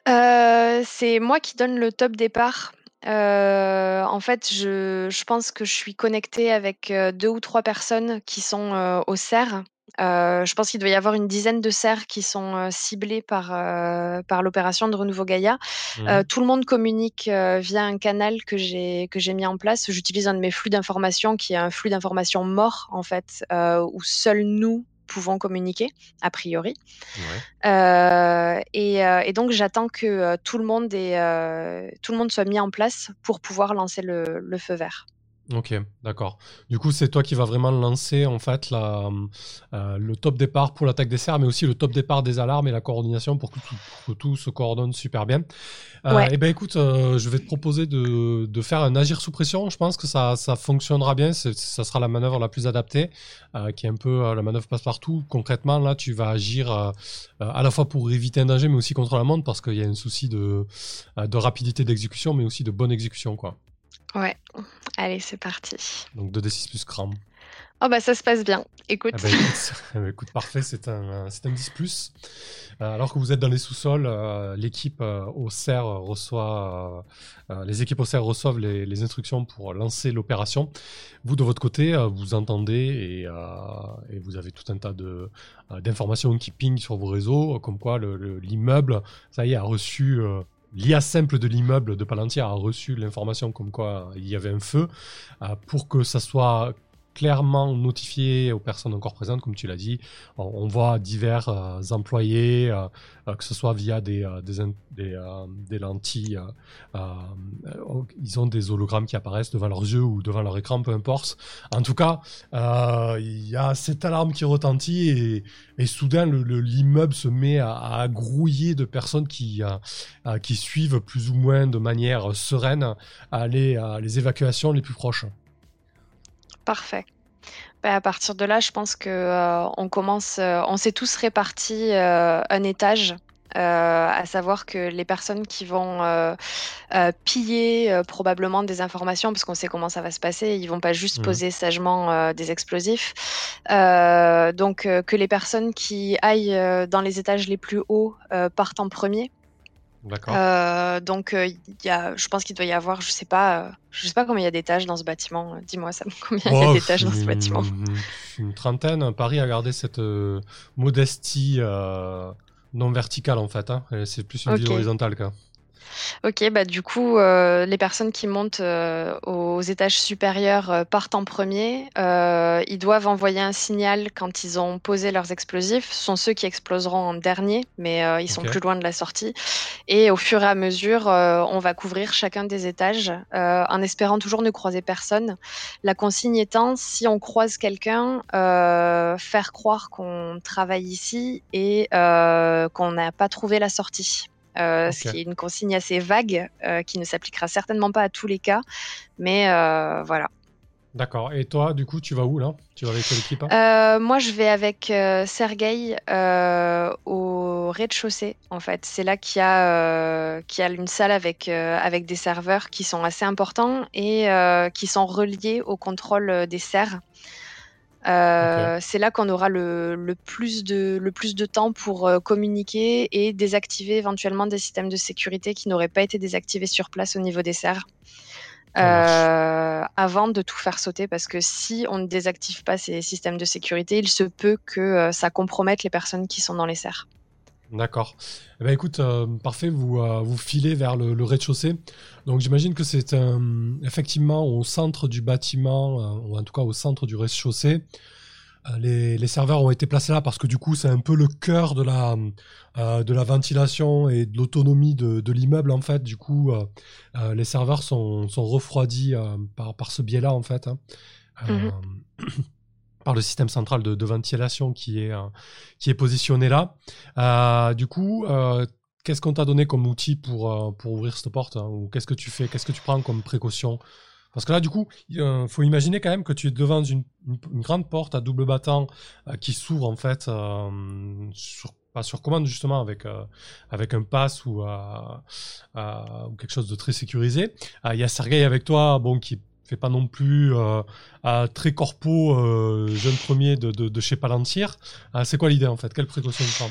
C'est 0.07 1.19
moi 1.21 1.41
qui 1.41 1.57
donne 1.57 1.79
le 1.79 1.93
top 1.93 2.13
départ. 2.13 2.73
en 3.05 4.21
fait, 4.21 4.49
je, 4.53 5.09
je, 5.11 5.25
pense 5.25 5.51
que 5.51 5.65
je 5.65 5.73
suis 5.73 5.95
connectée 5.95 6.53
avec 6.53 6.93
deux 7.15 7.29
ou 7.29 7.41
trois 7.41 7.63
personnes 7.63 8.21
qui 8.23 8.41
sont 8.41 9.03
au 9.07 9.17
CERF 9.17 9.65
euh, 10.01 10.45
je 10.45 10.55
pense 10.55 10.71
qu'il 10.71 10.81
doit 10.81 10.91
y 10.91 10.95
avoir 10.95 11.15
une 11.15 11.27
dizaine 11.27 11.61
de 11.61 11.71
serres 11.71 12.07
qui 12.07 12.21
sont 12.23 12.55
euh, 12.55 12.69
ciblées 12.71 13.23
par, 13.23 13.53
euh, 13.53 14.23
par 14.23 14.43
l'opération 14.43 14.89
de 14.89 14.97
Renouveau 14.97 15.25
Gaïa. 15.25 15.59
Mmh. 15.99 16.25
tout 16.29 16.41
le 16.41 16.47
monde 16.47 16.65
communique 16.65 17.31
via 17.59 17.85
un 17.85 17.99
canal 17.99 18.45
que 18.45 18.57
j'ai 18.57 19.09
que 19.11 19.19
j'ai 19.19 19.33
mis 19.33 19.47
en 19.47 19.57
place. 19.57 19.91
J'utilise 19.91 20.29
un 20.29 20.35
de 20.35 20.39
mes 20.39 20.51
flux 20.51 20.71
d'informations 20.71 21.37
qui 21.37 21.55
est 21.55 21.57
un 21.57 21.71
flux 21.71 21.91
d'informations 21.91 22.45
mort 22.45 22.89
en 22.91 23.03
fait, 23.03 23.45
où 23.51 24.03
seuls 24.03 24.43
nous 24.43 24.85
pouvons 25.07 25.39
communiquer 25.39 25.89
a 26.23 26.31
priori. 26.31 26.75
Et, 27.65 28.97
et, 28.99 29.33
donc 29.33 29.51
j'attends 29.51 29.89
que 29.89 30.37
tout 30.37 30.59
le 30.59 30.65
monde 30.65 30.93
ait, 30.95 31.91
tout 32.03 32.13
le 32.13 32.19
monde 32.19 32.31
soit 32.31 32.45
mis 32.45 32.61
en 32.61 32.71
place 32.71 33.11
pour 33.23 33.41
pouvoir 33.41 33.75
lancer 33.75 34.03
le, 34.03 34.41
le 34.41 34.59
feu 34.59 34.75
vert. 34.75 35.07
Ok, 35.55 35.75
d'accord. 36.03 36.39
Du 36.69 36.79
coup, 36.79 36.91
c'est 36.91 37.09
toi 37.09 37.23
qui 37.23 37.37
vas 37.37 37.45
vraiment 37.45 37.71
lancer 37.71 38.27
en 38.27 38.41
fait 38.41 38.71
la, 38.71 39.09
euh, 39.75 39.97
le 39.97 40.17
top 40.17 40.37
départ 40.37 40.75
pour 40.75 40.87
l'attaque 40.87 41.09
des 41.09 41.19
serres, 41.19 41.39
mais 41.39 41.47
aussi 41.47 41.67
le 41.67 41.75
top 41.75 41.93
départ 41.93 42.25
des 42.25 42.41
alarmes 42.41 42.67
et 42.67 42.73
la 42.73 42.81
coordination 42.81 43.39
pour 43.39 43.53
que 43.53 43.61
tout, 43.61 44.15
tout 44.17 44.37
se 44.37 44.51
coordonne 44.51 44.93
super 44.93 45.25
bien. 45.25 45.43
Euh, 46.05 46.21
Et 46.21 46.29
eh 46.33 46.37
ben 46.37 46.49
écoute, 46.49 46.75
euh, 46.77 47.19
je 47.19 47.29
vais 47.29 47.39
te 47.39 47.47
proposer 47.47 47.87
de, 47.87 48.47
de, 48.47 48.63
faire 48.63 48.83
un 48.83 48.97
agir 48.97 49.21
sous 49.21 49.31
pression. 49.31 49.71
Je 49.71 49.77
pense 49.77 49.97
que 49.97 50.07
ça, 50.07 50.35
ça 50.37 50.57
fonctionnera 50.57 51.15
bien. 51.15 51.33
Ça 51.33 51.85
sera 51.85 52.01
la 52.01 52.09
manœuvre 52.09 52.41
la 52.41 52.49
plus 52.49 52.67
adaptée, 52.67 53.11
euh, 53.55 53.71
qui 53.71 53.87
est 53.87 53.89
un 53.89 53.97
peu 53.97 54.35
la 54.35 54.43
manœuvre 54.43 54.67
passe-partout. 54.67 55.25
Concrètement, 55.29 55.79
là, 55.79 55.95
tu 55.95 56.13
vas 56.13 56.31
agir 56.31 56.71
à 57.41 57.63
la 57.63 57.71
fois 57.71 57.89
pour 57.89 58.11
éviter 58.11 58.41
un 58.41 58.47
danger, 58.47 58.69
mais 58.69 58.77
aussi 58.77 58.95
contre 58.95 59.17
la 59.17 59.25
montre, 59.25 59.45
parce 59.45 59.61
qu'il 59.61 59.75
y 59.75 59.83
a 59.83 59.87
un 59.87 59.95
souci 59.95 60.29
de, 60.29 60.67
de 61.17 61.37
rapidité 61.37 61.85
d'exécution, 61.85 62.35
mais 62.35 62.45
aussi 62.45 62.65
de 62.65 62.71
bonne 62.71 62.93
exécution, 62.93 63.37
quoi. 63.37 63.57
Ouais, 64.17 64.35
allez, 64.97 65.21
c'est 65.21 65.37
parti. 65.37 65.77
Donc 66.15 66.33
2d6 66.33 66.71
plus 66.71 66.85
cram. 66.87 67.13
Oh 67.83 67.89
bah 67.91 68.01
ça 68.01 68.15
se 68.15 68.23
passe 68.23 68.43
bien, 68.43 68.65
écoute. 68.89 69.13
Ah 69.19 69.23
bah, 69.23 69.29
eh 69.95 69.99
bah, 69.99 70.09
écoute, 70.09 70.33
parfait, 70.33 70.63
c'est 70.63 70.89
un, 70.89 71.29
c'est 71.29 71.45
un 71.45 71.51
10 71.51 71.71
plus. 71.71 72.15
Euh, 72.81 72.95
alors 72.95 73.13
que 73.13 73.19
vous 73.19 73.31
êtes 73.31 73.41
dans 73.41 73.49
les 73.49 73.59
sous-sols, 73.59 74.07
euh, 74.07 74.57
l'équipe 74.57 75.03
euh, 75.03 75.27
au 75.27 75.51
CER 75.51 75.83
reçoit, 75.85 77.05
les 77.67 77.83
équipes 77.83 78.01
au 78.01 78.07
CER 78.07 78.25
reçoivent 78.25 78.59
les, 78.59 78.87
les 78.87 79.03
instructions 79.03 79.45
pour 79.45 79.75
lancer 79.75 80.11
l'opération. 80.13 80.71
Vous 81.25 81.37
de 81.37 81.45
votre 81.45 81.61
côté, 81.61 81.95
vous 82.11 82.33
entendez 82.33 82.73
et, 82.73 83.23
et, 84.15 84.19
vous 84.19 84.39
avez 84.39 84.51
tout 84.51 84.73
un 84.73 84.79
tas 84.79 84.95
de 84.95 85.31
d'informations 85.81 86.39
qui 86.39 86.53
pingent 86.53 86.81
sur 86.81 86.97
vos 86.97 87.09
réseaux, 87.09 87.61
comme 87.61 87.79
quoi 87.79 87.99
l'immeuble, 87.99 89.03
ça 89.31 89.45
y 89.45 89.53
est, 89.53 89.57
a 89.57 89.63
reçu 89.63 90.23
L'IA 90.75 91.01
simple 91.01 91.39
de 91.39 91.47
l'immeuble 91.47 91.97
de 91.97 92.05
Palantir 92.05 92.47
a 92.47 92.53
reçu 92.53 92.97
l'information 92.97 93.53
comme 93.53 93.71
quoi 93.71 94.11
il 94.17 94.27
y 94.27 94.37
avait 94.37 94.51
un 94.51 94.61
feu. 94.61 94.89
Euh, 95.43 95.55
pour 95.67 95.89
que 95.89 96.03
ça 96.03 96.21
soit 96.21 96.75
clairement 97.17 97.75
notifié 97.75 98.53
aux 98.53 98.59
personnes 98.59 98.93
encore 98.93 99.15
présentes, 99.15 99.41
comme 99.41 99.55
tu 99.55 99.67
l'as 99.67 99.77
dit. 99.77 99.99
On, 100.37 100.69
voit 100.69 100.99
divers 100.99 101.49
euh, 101.49 101.81
employés, 101.93 102.71
euh, 102.71 102.89
euh, 103.27 103.35
que 103.35 103.43
ce 103.43 103.55
soit 103.55 103.73
via 103.73 104.03
des, 104.03 104.29
des, 104.45 105.79
lentilles, 105.79 106.39
ils 108.23 108.39
ont 108.39 108.47
des 108.47 108.71
hologrammes 108.71 109.07
qui 109.07 109.17
apparaissent 109.17 109.51
devant 109.51 109.69
leurs 109.69 109.81
yeux 109.81 110.03
ou 110.03 110.23
devant 110.23 110.43
leur 110.43 110.59
écran, 110.59 110.83
peu 110.83 110.93
importe. 110.93 111.39
En 111.73 111.81
tout 111.81 111.95
cas, 111.95 112.21
il 113.19 113.49
y 113.49 113.57
a 113.57 113.75
cette 113.75 114.05
alarme 114.05 114.33
qui 114.33 114.45
retentit 114.45 115.09
et, 115.09 115.45
et 115.79 115.87
soudain 115.87 116.27
l'immeuble 116.27 117.15
se 117.15 117.29
met 117.29 117.61
à, 117.61 118.07
grouiller 118.11 118.75
de 118.75 118.85
personnes 118.85 119.27
qui, 119.27 119.63
qui 120.43 120.55
suivent 120.55 121.01
plus 121.01 121.31
ou 121.31 121.35
moins 121.35 121.67
de 121.67 121.79
manière 121.79 122.37
sereine 122.37 122.95
les 123.49 124.19
évacuations 124.19 124.73
les 124.73 124.83
plus 124.83 124.95
proches. 124.95 125.25
Parfait. 126.67 127.07
Bah, 127.83 127.95
à 127.95 128.01
partir 128.01 128.35
de 128.35 128.45
là, 128.45 128.59
je 128.59 128.73
pense 128.73 128.97
que 128.97 129.09
euh, 129.09 129.65
on 129.77 129.89
commence, 129.89 130.39
euh, 130.39 130.61
on 130.67 130.77
s'est 130.77 130.93
tous 130.93 131.15
réparti 131.15 131.93
euh, 131.93 132.43
un 132.51 132.63
étage, 132.65 133.15
à 133.55 134.27
savoir 134.27 134.67
que 134.67 134.91
les 134.91 135.07
personnes 135.07 135.47
qui 135.47 135.65
vont 135.65 136.37
piller 137.25 138.03
probablement 138.07 138.63
des 138.63 138.83
informations, 138.83 139.33
parce 139.33 139.47
qu'on 139.47 139.55
sait 139.55 139.69
comment 139.69 139.89
ça 139.89 140.03
va 140.03 140.11
se 140.11 140.21
passer, 140.21 140.57
ils 140.57 140.67
vont 140.67 140.81
pas 140.81 140.93
juste 140.93 141.21
mmh. 141.21 141.23
poser 141.23 141.51
sagement 141.51 142.35
des 142.35 142.51
explosifs. 142.51 143.15
donc 143.71 144.83
que 144.83 145.17
les 145.17 145.29
personnes 145.29 145.73
qui 145.73 146.19
aillent 146.21 146.87
dans 146.89 147.01
les 147.01 147.19
étages 147.19 147.49
les 147.49 147.57
plus 147.57 147.81
hauts 147.89 148.15
partent 148.57 148.81
en 148.81 148.91
premier 148.91 149.31
euh, 150.29 151.01
donc, 151.01 151.35
euh, 151.35 151.49
y 151.85 151.89
a, 151.89 152.17
je 152.17 152.29
pense 152.29 152.45
qu'il 152.45 152.57
doit 152.57 152.65
y 152.65 152.73
avoir, 152.73 153.01
je 153.01 153.11
sais 153.11 153.25
pas, 153.25 153.61
euh, 153.61 153.71
je 153.91 154.07
sais 154.07 154.15
pas 154.15 154.25
combien 154.25 154.43
il 154.43 154.45
y 154.45 154.49
a 154.49 154.51
d'étages 154.51 154.87
dans 154.87 154.97
ce 154.97 155.05
bâtiment. 155.05 155.57
Dis-moi, 155.67 155.93
ça, 155.93 156.05
combien 156.29 156.53
il 156.53 156.59
y 156.59 156.71
a 156.71 156.73
d'étages 156.73 157.05
dans 157.05 157.13
ce 157.13 157.25
bâtiment 157.25 157.63
Une 158.39 158.55
trentaine. 158.55 159.13
Paris 159.13 159.41
a 159.41 159.47
gardé 159.47 159.73
cette 159.73 160.01
modestie 160.77 161.61
non 162.75 162.93
verticale 162.93 163.39
en 163.39 163.49
fait. 163.49 163.71
Hein. 163.71 163.85
C'est 164.05 164.25
plus 164.25 164.45
une 164.47 164.53
okay. 164.53 164.69
horizontale. 164.69 165.17
Quoi. 165.17 165.33
Ok, 166.25 166.49
bah 166.51 166.65
du 166.65 166.83
coup, 166.83 167.19
euh, 167.19 167.67
les 167.67 167.79
personnes 167.79 168.13
qui 168.13 168.27
montent 168.27 168.61
euh, 168.61 169.19
aux 169.25 169.61
étages 169.61 170.01
supérieurs 170.01 170.71
euh, 170.71 170.85
partent 170.85 171.15
en 171.15 171.25
premier. 171.25 171.89
Ils 172.69 172.79
doivent 172.79 173.07
envoyer 173.07 173.41
un 173.41 173.53
signal 173.53 174.09
quand 174.15 174.45
ils 174.45 174.59
ont 174.59 174.79
posé 174.79 175.13
leurs 175.13 175.33
explosifs. 175.33 175.93
Ce 175.93 176.05
sont 176.05 176.17
ceux 176.17 176.33
qui 176.33 176.47
exploseront 176.47 176.99
en 176.99 177.15
dernier, 177.15 177.65
mais 177.79 178.03
ils 178.23 178.31
sont 178.31 178.43
plus 178.43 178.61
loin 178.61 178.77
de 178.77 178.83
la 178.83 178.93
sortie. 178.93 179.35
Et 179.89 180.11
au 180.11 180.17
fur 180.17 180.43
et 180.43 180.47
à 180.47 180.55
mesure, 180.55 181.07
on 181.07 181.59
va 181.59 181.75
couvrir 181.75 182.13
chacun 182.13 182.45
des 182.45 182.67
étages 182.67 183.13
en 183.33 183.83
espérant 183.83 184.19
toujours 184.19 184.43
ne 184.43 184.51
croiser 184.51 184.83
personne. 184.83 185.37
La 185.83 185.95
consigne 185.95 186.37
étant, 186.37 186.77
si 186.77 187.07
on 187.07 187.19
croise 187.19 187.57
quelqu'un, 187.57 188.23
faire 188.33 189.53
croire 189.53 189.91
qu'on 189.91 190.41
travaille 190.43 190.85
ici 190.85 191.43
et 191.53 191.89
qu'on 191.91 192.93
n'a 192.93 193.13
pas 193.13 193.29
trouvé 193.29 193.59
la 193.59 193.69
sortie. 193.69 194.29
Euh, 194.59 194.91
Ce 194.93 195.09
qui 195.09 195.19
est 195.19 195.23
une 195.23 195.35
consigne 195.35 195.75
assez 195.75 195.99
vague, 195.99 196.49
euh, 196.65 196.83
qui 196.83 196.99
ne 196.99 197.05
s'appliquera 197.05 197.49
certainement 197.49 197.93
pas 197.93 198.03
à 198.03 198.09
tous 198.09 198.27
les 198.27 198.39
cas, 198.39 198.61
mais 199.19 199.49
euh, 199.49 200.03
voilà. 200.03 200.29
D'accord. 200.95 201.35
Et 201.35 201.45
toi, 201.45 201.75
du 201.75 201.85
coup, 201.85 202.01
tu 202.01 202.15
vas 202.15 202.25
où 202.25 202.39
là? 202.39 202.55
Tu 202.75 202.87
vas 202.87 202.93
avec 202.93 203.05
quelle 203.05 203.19
équipe 203.19 203.43
hein? 203.43 203.49
Euh, 203.53 204.01
moi, 204.01 204.19
je 204.19 204.31
vais 204.31 204.49
avec 204.49 204.89
euh, 204.89 205.27
Sergueï 205.27 205.95
euh, 206.09 206.91
au 207.05 207.71
rez-de-chaussée, 207.71 208.37
en 208.49 208.61
fait. 208.61 208.87
C'est 208.87 209.05
là 209.05 209.19
qu'il 209.19 209.41
y 209.41 209.43
a, 209.43 210.39
y 210.39 210.63
a 210.63 210.69
une 210.71 210.87
salle 210.87 211.13
avec, 211.13 211.49
avec 211.49 212.07
des 212.07 212.17
serveurs 212.17 212.71
qui 212.71 212.83
sont 212.83 213.05
assez 213.05 213.27
importants 213.27 213.85
et 213.93 214.27
qui 214.73 214.87
sont 214.87 215.05
reliés 215.05 215.61
au 215.61 215.77
contrôle 215.77 216.47
des 216.47 216.59
serres. 216.59 217.01
Euh, 218.07 218.79
C'est 218.81 218.99
là 218.99 219.11
qu'on 219.11 219.29
aura 219.29 219.49
le, 219.49 219.97
le 219.97 220.15
plus 220.15 220.65
de, 220.65 220.99
le 221.01 221.13
plus 221.13 221.35
de 221.35 221.47
temps 221.47 221.73
pour 221.73 222.07
euh, 222.07 222.21
communiquer 222.21 223.09
et 223.11 223.33
désactiver 223.33 223.97
éventuellement 223.97 224.47
des 224.47 224.59
systèmes 224.59 224.89
de 224.89 224.97
sécurité 224.97 225.55
qui 225.55 225.69
n'auraient 225.69 225.89
pas 225.89 226.03
été 226.03 226.19
désactivés 226.19 226.67
sur 226.67 226.91
place 226.91 227.17
au 227.17 227.21
niveau 227.21 227.43
des 227.43 227.53
serres. 227.53 227.87
Euh, 228.79 229.83
avant 229.97 230.29
de 230.29 230.43
tout 230.43 230.57
faire 230.57 230.79
sauter, 230.79 231.09
parce 231.09 231.27
que 231.27 231.39
si 231.41 231.87
on 231.89 231.99
ne 231.99 232.07
désactive 232.07 232.63
pas 232.63 232.77
ces 232.77 233.01
systèmes 233.01 233.39
de 233.39 233.45
sécurité, 233.47 233.99
il 233.99 234.09
se 234.09 234.25
peut 234.25 234.59
que 234.67 235.11
ça 235.13 235.31
compromette 235.31 235.83
les 235.83 235.89
personnes 235.89 236.29
qui 236.29 236.43
sont 236.43 236.55
dans 236.55 236.67
les 236.67 236.75
serres. 236.75 237.09
D'accord. 237.73 238.17
Eh 238.61 238.65
ben, 238.65 238.71
écoute, 238.73 239.01
euh, 239.01 239.27
parfait, 239.43 239.69
vous, 239.71 239.99
euh, 239.99 240.21
vous 240.21 240.37
filez 240.37 240.75
vers 240.77 240.95
le, 240.97 241.15
le 241.15 241.25
rez-de-chaussée. 241.25 241.75
Donc 242.25 242.41
j'imagine 242.41 242.75
que 242.75 242.85
c'est 242.85 243.13
euh, 243.13 243.75
effectivement 243.83 244.47
au 244.47 244.63
centre 244.63 245.09
du 245.09 245.21
bâtiment, 245.21 246.01
euh, 246.01 246.19
ou 246.29 246.39
en 246.39 246.45
tout 246.45 246.53
cas 246.53 246.63
au 246.63 246.73
centre 246.73 247.07
du 247.07 247.17
rez-de-chaussée. 247.17 247.83
Les, 248.81 249.17
les 249.17 249.27
serveurs 249.29 249.63
ont 249.63 249.71
été 249.71 249.87
placés 249.87 250.11
là 250.13 250.21
parce 250.21 250.39
que 250.39 250.49
du 250.49 250.59
coup 250.59 250.75
c'est 250.75 250.89
un 250.89 250.99
peu 250.99 251.15
le 251.15 251.29
cœur 251.29 251.77
de 251.77 251.85
la, 251.85 252.17
de 252.77 253.15
la 253.15 253.23
ventilation 253.23 254.09
et 254.09 254.27
de 254.27 254.37
l'autonomie 254.37 254.97
de, 254.97 255.21
de 255.21 255.33
l'immeuble 255.33 255.71
en 255.71 255.81
fait. 255.81 256.03
Du 256.03 256.17
coup, 256.17 256.53
les 257.35 257.45
serveurs 257.45 257.85
sont, 257.85 258.27
sont 258.27 258.45
refroidis 258.45 259.15
par, 259.55 259.75
par 259.77 259.93
ce 259.93 260.03
biais-là 260.03 260.35
en 260.35 260.43
fait. 260.43 260.67
hein. 260.67 260.79
Euh, 261.49 261.71
par 263.07 263.15
le 263.15 263.21
système 263.21 263.49
central 263.49 263.85
de, 263.85 263.95
de 263.95 264.05
ventilation 264.05 264.73
qui 264.73 264.99
est, 264.99 265.13
euh, 265.13 265.29
qui 265.79 265.91
est 265.91 265.95
positionné 265.95 266.49
là. 266.49 266.75
Euh, 267.19 267.73
du 267.73 267.87
coup, 267.87 268.27
euh, 268.27 268.67
qu'est-ce 269.05 269.21
qu'on 269.21 269.33
t'a 269.33 269.45
donné 269.45 269.65
comme 269.65 269.87
outil 269.87 270.17
pour, 270.17 270.77
pour 270.77 270.95
ouvrir 270.95 271.17
cette 271.17 271.33
porte 271.33 271.57
hein, 271.57 271.69
Ou 271.71 271.89
qu'est-ce 271.89 272.09
que 272.09 272.15
tu 272.15 272.33
fais 272.33 272.49
Qu'est-ce 272.49 272.67
que 272.67 272.73
tu 272.73 272.83
prends 272.83 273.01
comme 273.03 273.23
précaution? 273.23 273.79
Parce 274.35 274.45
que 274.45 274.51
là, 274.51 274.59
du 274.59 274.69
coup, 274.69 274.89
il 275.09 275.47
faut 275.49 275.63
imaginer 275.63 276.01
quand 276.01 276.11
même 276.11 276.25
que 276.25 276.33
tu 276.33 276.49
es 276.49 276.51
devant 276.51 276.83
une, 276.83 277.05
grande 277.63 277.89
porte 277.89 278.17
à 278.17 278.21
double 278.21 278.45
battant 278.45 278.89
qui 279.41 279.53
s'ouvre 279.53 279.89
en 279.89 279.97
fait 279.97 280.25
sur 281.33 281.73
pas 281.95 282.03
sur 282.03 282.21
commande 282.21 282.45
justement 282.45 282.81
avec 282.81 283.05
avec 283.71 283.95
un 283.95 284.03
pass 284.03 284.45
ou, 284.45 284.63
ou 284.63 286.37
quelque 286.39 286.53
chose 286.53 286.69
de 286.69 286.75
très 286.75 286.93
sécurisé. 286.93 287.55
Il 287.91 287.99
y 287.99 288.03
a 288.03 288.09
Sergei 288.09 288.45
avec 288.45 288.65
toi, 288.65 288.99
bon 288.99 289.21
qui 289.21 289.41
fait 289.67 289.77
pas 289.77 289.89
non 289.89 290.07
plus 290.07 290.55
euh, 290.55 290.83
euh, 291.25 291.47
très 291.47 291.73
corpo 291.73 292.35
euh, 292.35 292.89
jeune 292.95 293.17
premier 293.17 293.57
de, 293.57 293.71
de, 293.71 293.89
de 293.89 294.01
chez 294.01 294.17
Palantir. 294.17 294.77
Euh, 295.15 295.25
c'est 295.25 295.37
quoi 295.39 295.49
l'idée 295.49 295.67
en 295.67 295.77
fait? 295.77 295.93
Quelle 295.95 296.07
précaution 296.07 296.45
tu 296.45 296.53
prends 296.53 296.71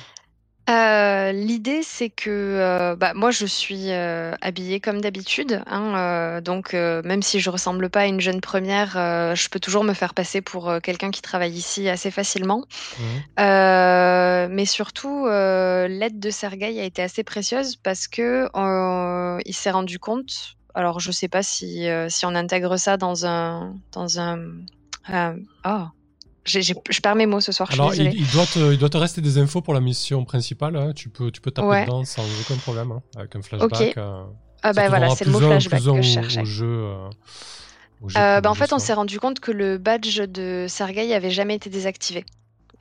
Euh, 0.70 1.32
L'idée, 1.32 1.82
c'est 1.84 2.10
que 2.10 2.30
euh, 2.30 2.96
bah, 2.96 3.14
moi, 3.16 3.30
je 3.32 3.46
suis 3.46 3.92
euh, 3.92 4.34
habillée 4.42 4.80
comme 4.80 5.00
d'habitude. 5.02 5.62
hein, 5.68 6.40
donc, 6.42 6.74
même 6.74 7.22
si 7.22 7.40
je 7.40 7.50
ressemble 7.50 7.90
pas 7.90 8.02
à 8.02 8.06
une 8.06 8.20
jeune 8.22 8.42
première, 8.42 8.92
je 9.36 9.50
peux 9.50 9.60
toujours 9.60 9.84
me 9.84 9.94
faire 9.94 10.14
passer 10.14 10.42
pour 10.42 10.72
quelqu'un 10.82 11.12
qui 11.12 11.22
travaille 11.22 11.54
ici 11.54 11.90
assez 11.90 12.12
facilement. 12.12 12.64
Mais 13.38 14.66
surtout, 14.66 15.28
l'aide 15.28 16.20
de 16.20 16.30
Sergueï 16.30 16.80
a 16.80 16.84
été 16.84 17.02
assez 17.02 17.24
précieuse 17.24 17.76
parce 17.76 18.08
que 18.08 18.48
il 19.46 19.54
s'est 19.54 19.72
rendu 19.72 20.00
compte. 20.00 20.56
Alors, 20.76 21.00
je 21.00 21.12
sais 21.12 21.28
pas 21.30 21.42
si, 21.42 21.88
euh, 21.88 22.08
si 22.10 22.26
on 22.26 22.36
intègre 22.36 22.78
ça 22.78 22.98
dans 22.98 23.26
un 23.26 23.74
dans 23.94 24.20
un. 24.20 24.38
euh, 25.10 25.34
oh, 25.66 25.86
je 26.46 27.00
perds 27.02 27.16
mes 27.16 27.26
mots 27.26 27.40
ce 27.40 27.52
soir. 27.52 27.70
Je 27.72 27.76
suis 27.76 27.82
Alors, 27.82 27.96
il, 27.96 28.00
désolée. 28.10 28.18
il 28.20 28.30
doit 28.32 28.46
te, 28.46 28.74
il 28.74 28.78
doit 28.78 28.90
te 28.90 28.98
rester 28.98 29.22
des 29.22 29.38
infos 29.40 29.62
pour 29.62 29.74
la 29.74 29.80
mission 29.80 30.24
principale. 30.26 30.76
hein. 30.76 30.92
Tu 30.94 31.10
peux, 31.10 31.32
tu 31.32 31.42
peux 31.42 31.50
taper 31.52 31.68
Ouais. 31.68 31.86
dedans 31.86 32.04
sans 32.04 32.22
aucun 32.42 32.58
problème, 32.60 32.92
hein, 32.92 33.02
avec 33.16 33.36
un 33.36 33.42
flashback. 33.42 33.98
euh, 33.98 34.24
Ah 34.62 34.74
bah 34.74 34.84
te 34.84 34.90
voilà, 34.90 35.10
c'est 35.16 35.26
le 35.26 35.32
mot 35.32 35.40
flashback 35.40 35.82
que 35.82 36.02
je 36.02 36.02
cherchais. 36.02 36.42
Au 36.42 36.46
jeu, 36.46 36.66
euh, 36.68 37.10
au 38.02 38.10
jeu 38.10 38.20
Euh, 38.20 38.42
bah, 38.42 38.52
en 38.52 38.54
je 38.54 38.60
fait, 38.60 38.74
on 38.74 38.80
s'est 38.80 38.94
rendu 38.94 39.20
compte 39.20 39.40
que 39.40 39.52
le 39.52 39.78
badge 39.78 40.20
de 40.22 40.66
Sergueï 40.68 41.14
avait 41.14 41.32
jamais 41.32 41.56
été 41.56 41.70
désactivé. 41.70 42.26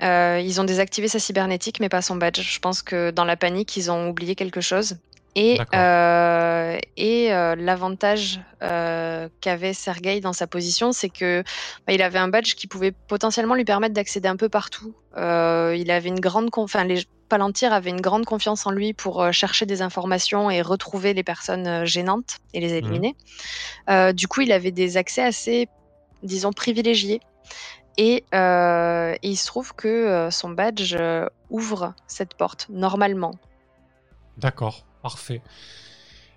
Ils 0.03 0.61
ont 0.61 0.65
désactivé 0.65 1.07
sa 1.09 1.21
cybernétique, 1.21 1.79
mais 1.81 1.89
pas 1.89 2.03
son 2.03 2.17
badge. 2.17 2.41
Je 2.41 2.59
pense 2.59 2.83
que 2.83 3.13
dans 3.13 3.25
la 3.25 3.37
panique, 3.37 3.77
ils 3.77 3.91
ont 3.91 4.09
oublié 4.11 4.35
quelque 4.35 4.61
chose. 4.61 4.97
Et, 5.37 5.59
euh, 5.75 6.79
et 6.97 7.33
euh, 7.33 7.57
l'avantage 7.57 8.41
euh, 8.63 9.29
qu'avait 9.41 9.73
Sergueï 9.73 10.21
dans 10.21 10.33
sa 10.33 10.47
position, 10.47 10.93
c'est 10.93 11.09
que 11.09 11.43
bah, 11.87 11.93
il 11.93 12.03
avait 12.03 12.21
un 12.21 12.29
badge 12.29 12.55
qui 12.55 12.69
pouvait 12.69 12.93
potentiellement 12.93 13.55
lui 13.55 13.65
permettre 13.65 13.95
d'accéder 13.95 14.29
un 14.29 14.37
peu 14.37 14.49
partout. 14.49 14.95
Il 15.17 15.91
avait 15.91 16.09
une 16.09 16.21
grande, 16.21 16.51
enfin 16.55 16.85
les 16.85 17.05
Palantir 17.31 17.73
avait 17.73 17.89
une 17.89 18.03
grande 18.03 18.27
confiance 18.27 18.67
en 18.67 18.71
lui 18.71 18.93
pour 18.93 19.33
chercher 19.33 19.65
des 19.65 19.81
informations 19.81 20.51
et 20.51 20.61
retrouver 20.61 21.15
les 21.15 21.25
personnes 21.25 21.85
gênantes 21.87 22.37
et 22.53 22.61
les 22.61 22.75
éliminer. 22.75 23.17
Euh, 23.89 24.13
du 24.13 24.29
coup, 24.29 24.43
il 24.43 24.53
avait 24.53 24.71
des 24.71 24.99
accès 24.99 25.23
assez, 25.23 25.69
disons, 26.23 26.53
privilégiés. 26.53 27.21
Et, 27.97 28.25
et 28.33 29.19
il 29.23 29.37
se 29.37 29.47
trouve 29.47 29.75
que 29.75 30.29
son 30.31 30.51
badge 30.51 30.97
ouvre 31.49 31.95
cette 32.07 32.35
porte, 32.35 32.67
normalement. 32.69 33.33
D'accord, 34.37 34.85
parfait. 35.05 35.43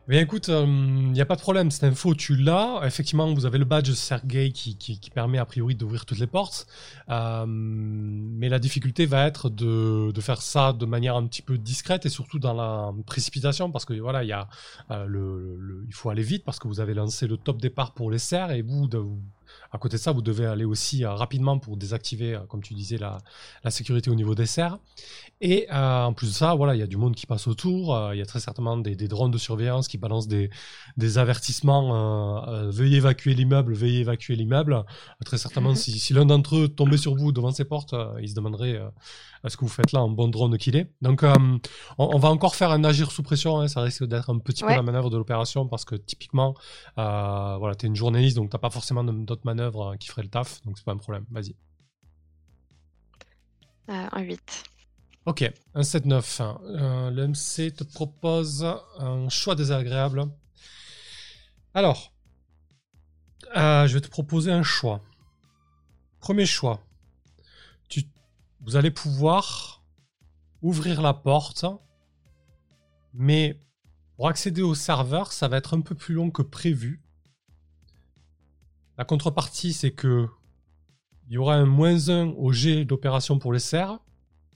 Mais 0.09 0.21
écoute, 0.21 0.47
il 0.47 1.12
n'y 1.12 1.19
a 1.19 1.25
pas 1.25 1.36
de 1.36 1.41
problème, 1.41 1.69
cette 1.69 1.83
info, 1.83 2.15
tu 2.15 2.38
l'as. 2.38 2.79
Effectivement, 2.86 3.33
vous 3.33 3.45
avez 3.45 3.57
le 3.57 3.65
badge 3.65 3.91
Sergei 3.91 4.51
qui, 4.53 4.77
qui, 4.77 5.09
permet 5.09 5.38
a 5.38 5.45
priori 5.45 5.75
d'ouvrir 5.75 6.05
toutes 6.05 6.19
les 6.19 6.27
portes. 6.27 6.65
Euh, 7.09 7.45
mais 7.45 8.47
la 8.47 8.59
difficulté 8.59 9.05
va 9.05 9.25
être 9.27 9.50
de, 9.50 10.13
faire 10.21 10.41
ça 10.41 10.71
de 10.71 10.86
manière 10.86 11.17
un 11.17 11.27
petit 11.27 11.41
peu 11.41 11.57
discrète 11.57 12.05
et 12.05 12.09
surtout 12.09 12.39
dans 12.39 12.53
la 12.53 12.93
précipitation 13.05 13.69
parce 13.69 13.83
que 13.83 13.93
voilà, 13.95 14.24
il 14.24 14.29
y 14.29 14.31
a, 14.31 14.47
euh, 14.91 15.05
le, 15.05 15.57
le- 15.59 15.83
il 15.88 15.93
faut 15.93 16.09
aller 16.09 16.24
vite 16.24 16.45
parce 16.45 16.57
que 16.59 16.69
vous 16.69 16.79
avez 16.79 16.93
lancé 16.93 17.27
le 17.27 17.36
top 17.36 17.59
départ 17.62 17.93
pour 17.93 18.09
les 18.09 18.19
serres 18.19 18.51
et 18.51 18.62
vous- 18.62 18.88
à 19.71 19.77
côté 19.77 19.97
de 19.97 20.01
ça, 20.01 20.12
vous 20.12 20.21
devez 20.21 20.45
aller 20.45 20.65
aussi 20.65 21.03
euh, 21.03 21.13
rapidement 21.13 21.59
pour 21.59 21.77
désactiver, 21.77 22.36
euh, 22.36 22.39
comme 22.47 22.62
tu 22.62 22.74
disais, 22.74 22.97
la, 22.97 23.17
la 23.63 23.71
sécurité 23.71 24.09
au 24.09 24.15
niveau 24.15 24.36
des 24.36 24.45
serres. 24.45 24.77
Et 25.41 25.67
euh, 25.71 26.03
en 26.03 26.13
plus 26.13 26.27
de 26.27 26.33
ça, 26.33 26.55
voilà, 26.55 26.75
il 26.75 26.79
y 26.79 26.83
a 26.83 26.88
du 26.88 26.97
monde 26.97 27.15
qui 27.15 27.25
passe 27.25 27.47
autour. 27.47 27.97
Il 28.13 28.17
y 28.17 28.21
a 28.21 28.25
très 28.25 28.39
certainement 28.39 28.77
des, 28.77 28.95
des 28.95 29.07
drones 29.07 29.31
de 29.31 29.38
surveillance 29.38 29.88
qui 29.88 29.97
balancent 29.97 30.27
des, 30.27 30.50
des 30.97 31.17
avertissements. 31.17 32.43
veuillez 32.69 32.97
évacuer 32.97 33.33
l'immeuble, 33.33 33.74
veuillez 33.74 34.00
évacuer 34.01 34.36
l'immeuble. 34.36 34.83
Très 35.25 35.38
certainement, 35.38 35.69
Mhm. 35.69 35.75
si, 35.75 36.00
si 36.00 36.13
l'un 36.13 36.25
d'entre 36.25 36.55
eux 36.57 36.67
tombait 36.67 36.97
sur 36.97 37.15
vous 37.15 37.31
devant 37.31 37.51
ses 37.51 37.65
portes, 37.65 37.93
il 38.21 38.29
se 38.29 38.36
demanderait 38.36 38.75
euh, 38.75 38.89
ce 39.47 39.55
que 39.57 39.62
vous 39.62 39.69
faites 39.71 39.91
là 39.91 40.01
en 40.01 40.09
bon 40.09 40.27
drone 40.27 40.57
qu'il 40.57 40.75
est. 40.75 40.91
Donc, 41.01 41.24
euh, 41.24 41.33
on, 41.97 42.09
on 42.15 42.19
va 42.19 42.29
encore 42.29 42.55
faire 42.55 42.71
un 42.71 42.83
agir 42.83 43.12
sous 43.12 43.24
pression. 43.24 43.59
hein, 43.59 43.67
ça 43.67 43.81
risque 43.81 44.03
d'être 44.05 44.29
un 44.29 44.39
petit 44.39 44.63
peu 44.63 44.69
la 44.69 44.81
manœuvre 44.81 45.09
de 45.09 45.17
l'opération 45.17 45.67
parce 45.67 45.86
que 45.86 45.95
typiquement, 45.95 46.55
euh, 46.97 47.57
voilà, 47.59 47.75
tu 47.75 47.86
es 47.86 47.89
une 47.89 47.95
journaliste, 47.95 48.38
donc 48.38 48.50
t'as 48.50 48.57
pas 48.57 48.69
forcément 48.69 49.03
d'autres 49.03 49.41
manœuvres 49.45 49.56
euh, 49.59 49.95
qui 49.97 50.07
feraient 50.07 50.23
le 50.23 50.29
taf. 50.29 50.61
Donc, 50.63 50.77
c'est 50.77 50.85
pas 50.85 50.93
un 50.93 50.97
problème. 50.97 51.25
Vas-y. 51.31 51.55
Euh, 53.89 54.07
un 54.11 54.21
8. 54.21 54.63
Ok, 55.25 55.51
un 55.73 55.81
7-9. 55.81 56.41
Euh, 56.41 57.09
le 57.11 57.27
MC 57.27 57.73
te 57.73 57.83
propose 57.83 58.65
un 58.97 59.29
choix 59.29 59.55
désagréable. 59.55 60.25
Alors, 61.73 62.13
euh, 63.55 63.87
je 63.87 63.93
vais 63.93 64.01
te 64.01 64.09
proposer 64.09 64.51
un 64.51 64.63
choix. 64.63 65.01
Premier 66.19 66.45
choix. 66.45 66.81
Tu, 67.87 68.03
vous 68.61 68.75
allez 68.75 68.91
pouvoir 68.91 69.83
ouvrir 70.61 71.01
la 71.01 71.13
porte, 71.13 71.65
mais 73.13 73.59
pour 74.15 74.27
accéder 74.27 74.61
au 74.61 74.75
serveur, 74.75 75.31
ça 75.31 75.47
va 75.47 75.57
être 75.57 75.75
un 75.75 75.81
peu 75.81 75.95
plus 75.95 76.15
long 76.15 76.31
que 76.31 76.41
prévu. 76.41 77.01
La 78.97 79.05
contrepartie, 79.05 79.73
c'est 79.73 79.91
que 79.91 80.27
il 81.29 81.33
y 81.33 81.37
aura 81.37 81.55
un 81.55 81.65
moins 81.65 82.09
1 82.09 82.29
au 82.37 82.51
jet 82.51 82.85
d'opération 82.85 83.37
pour 83.37 83.51
les 83.51 83.59
serres, 83.59 83.99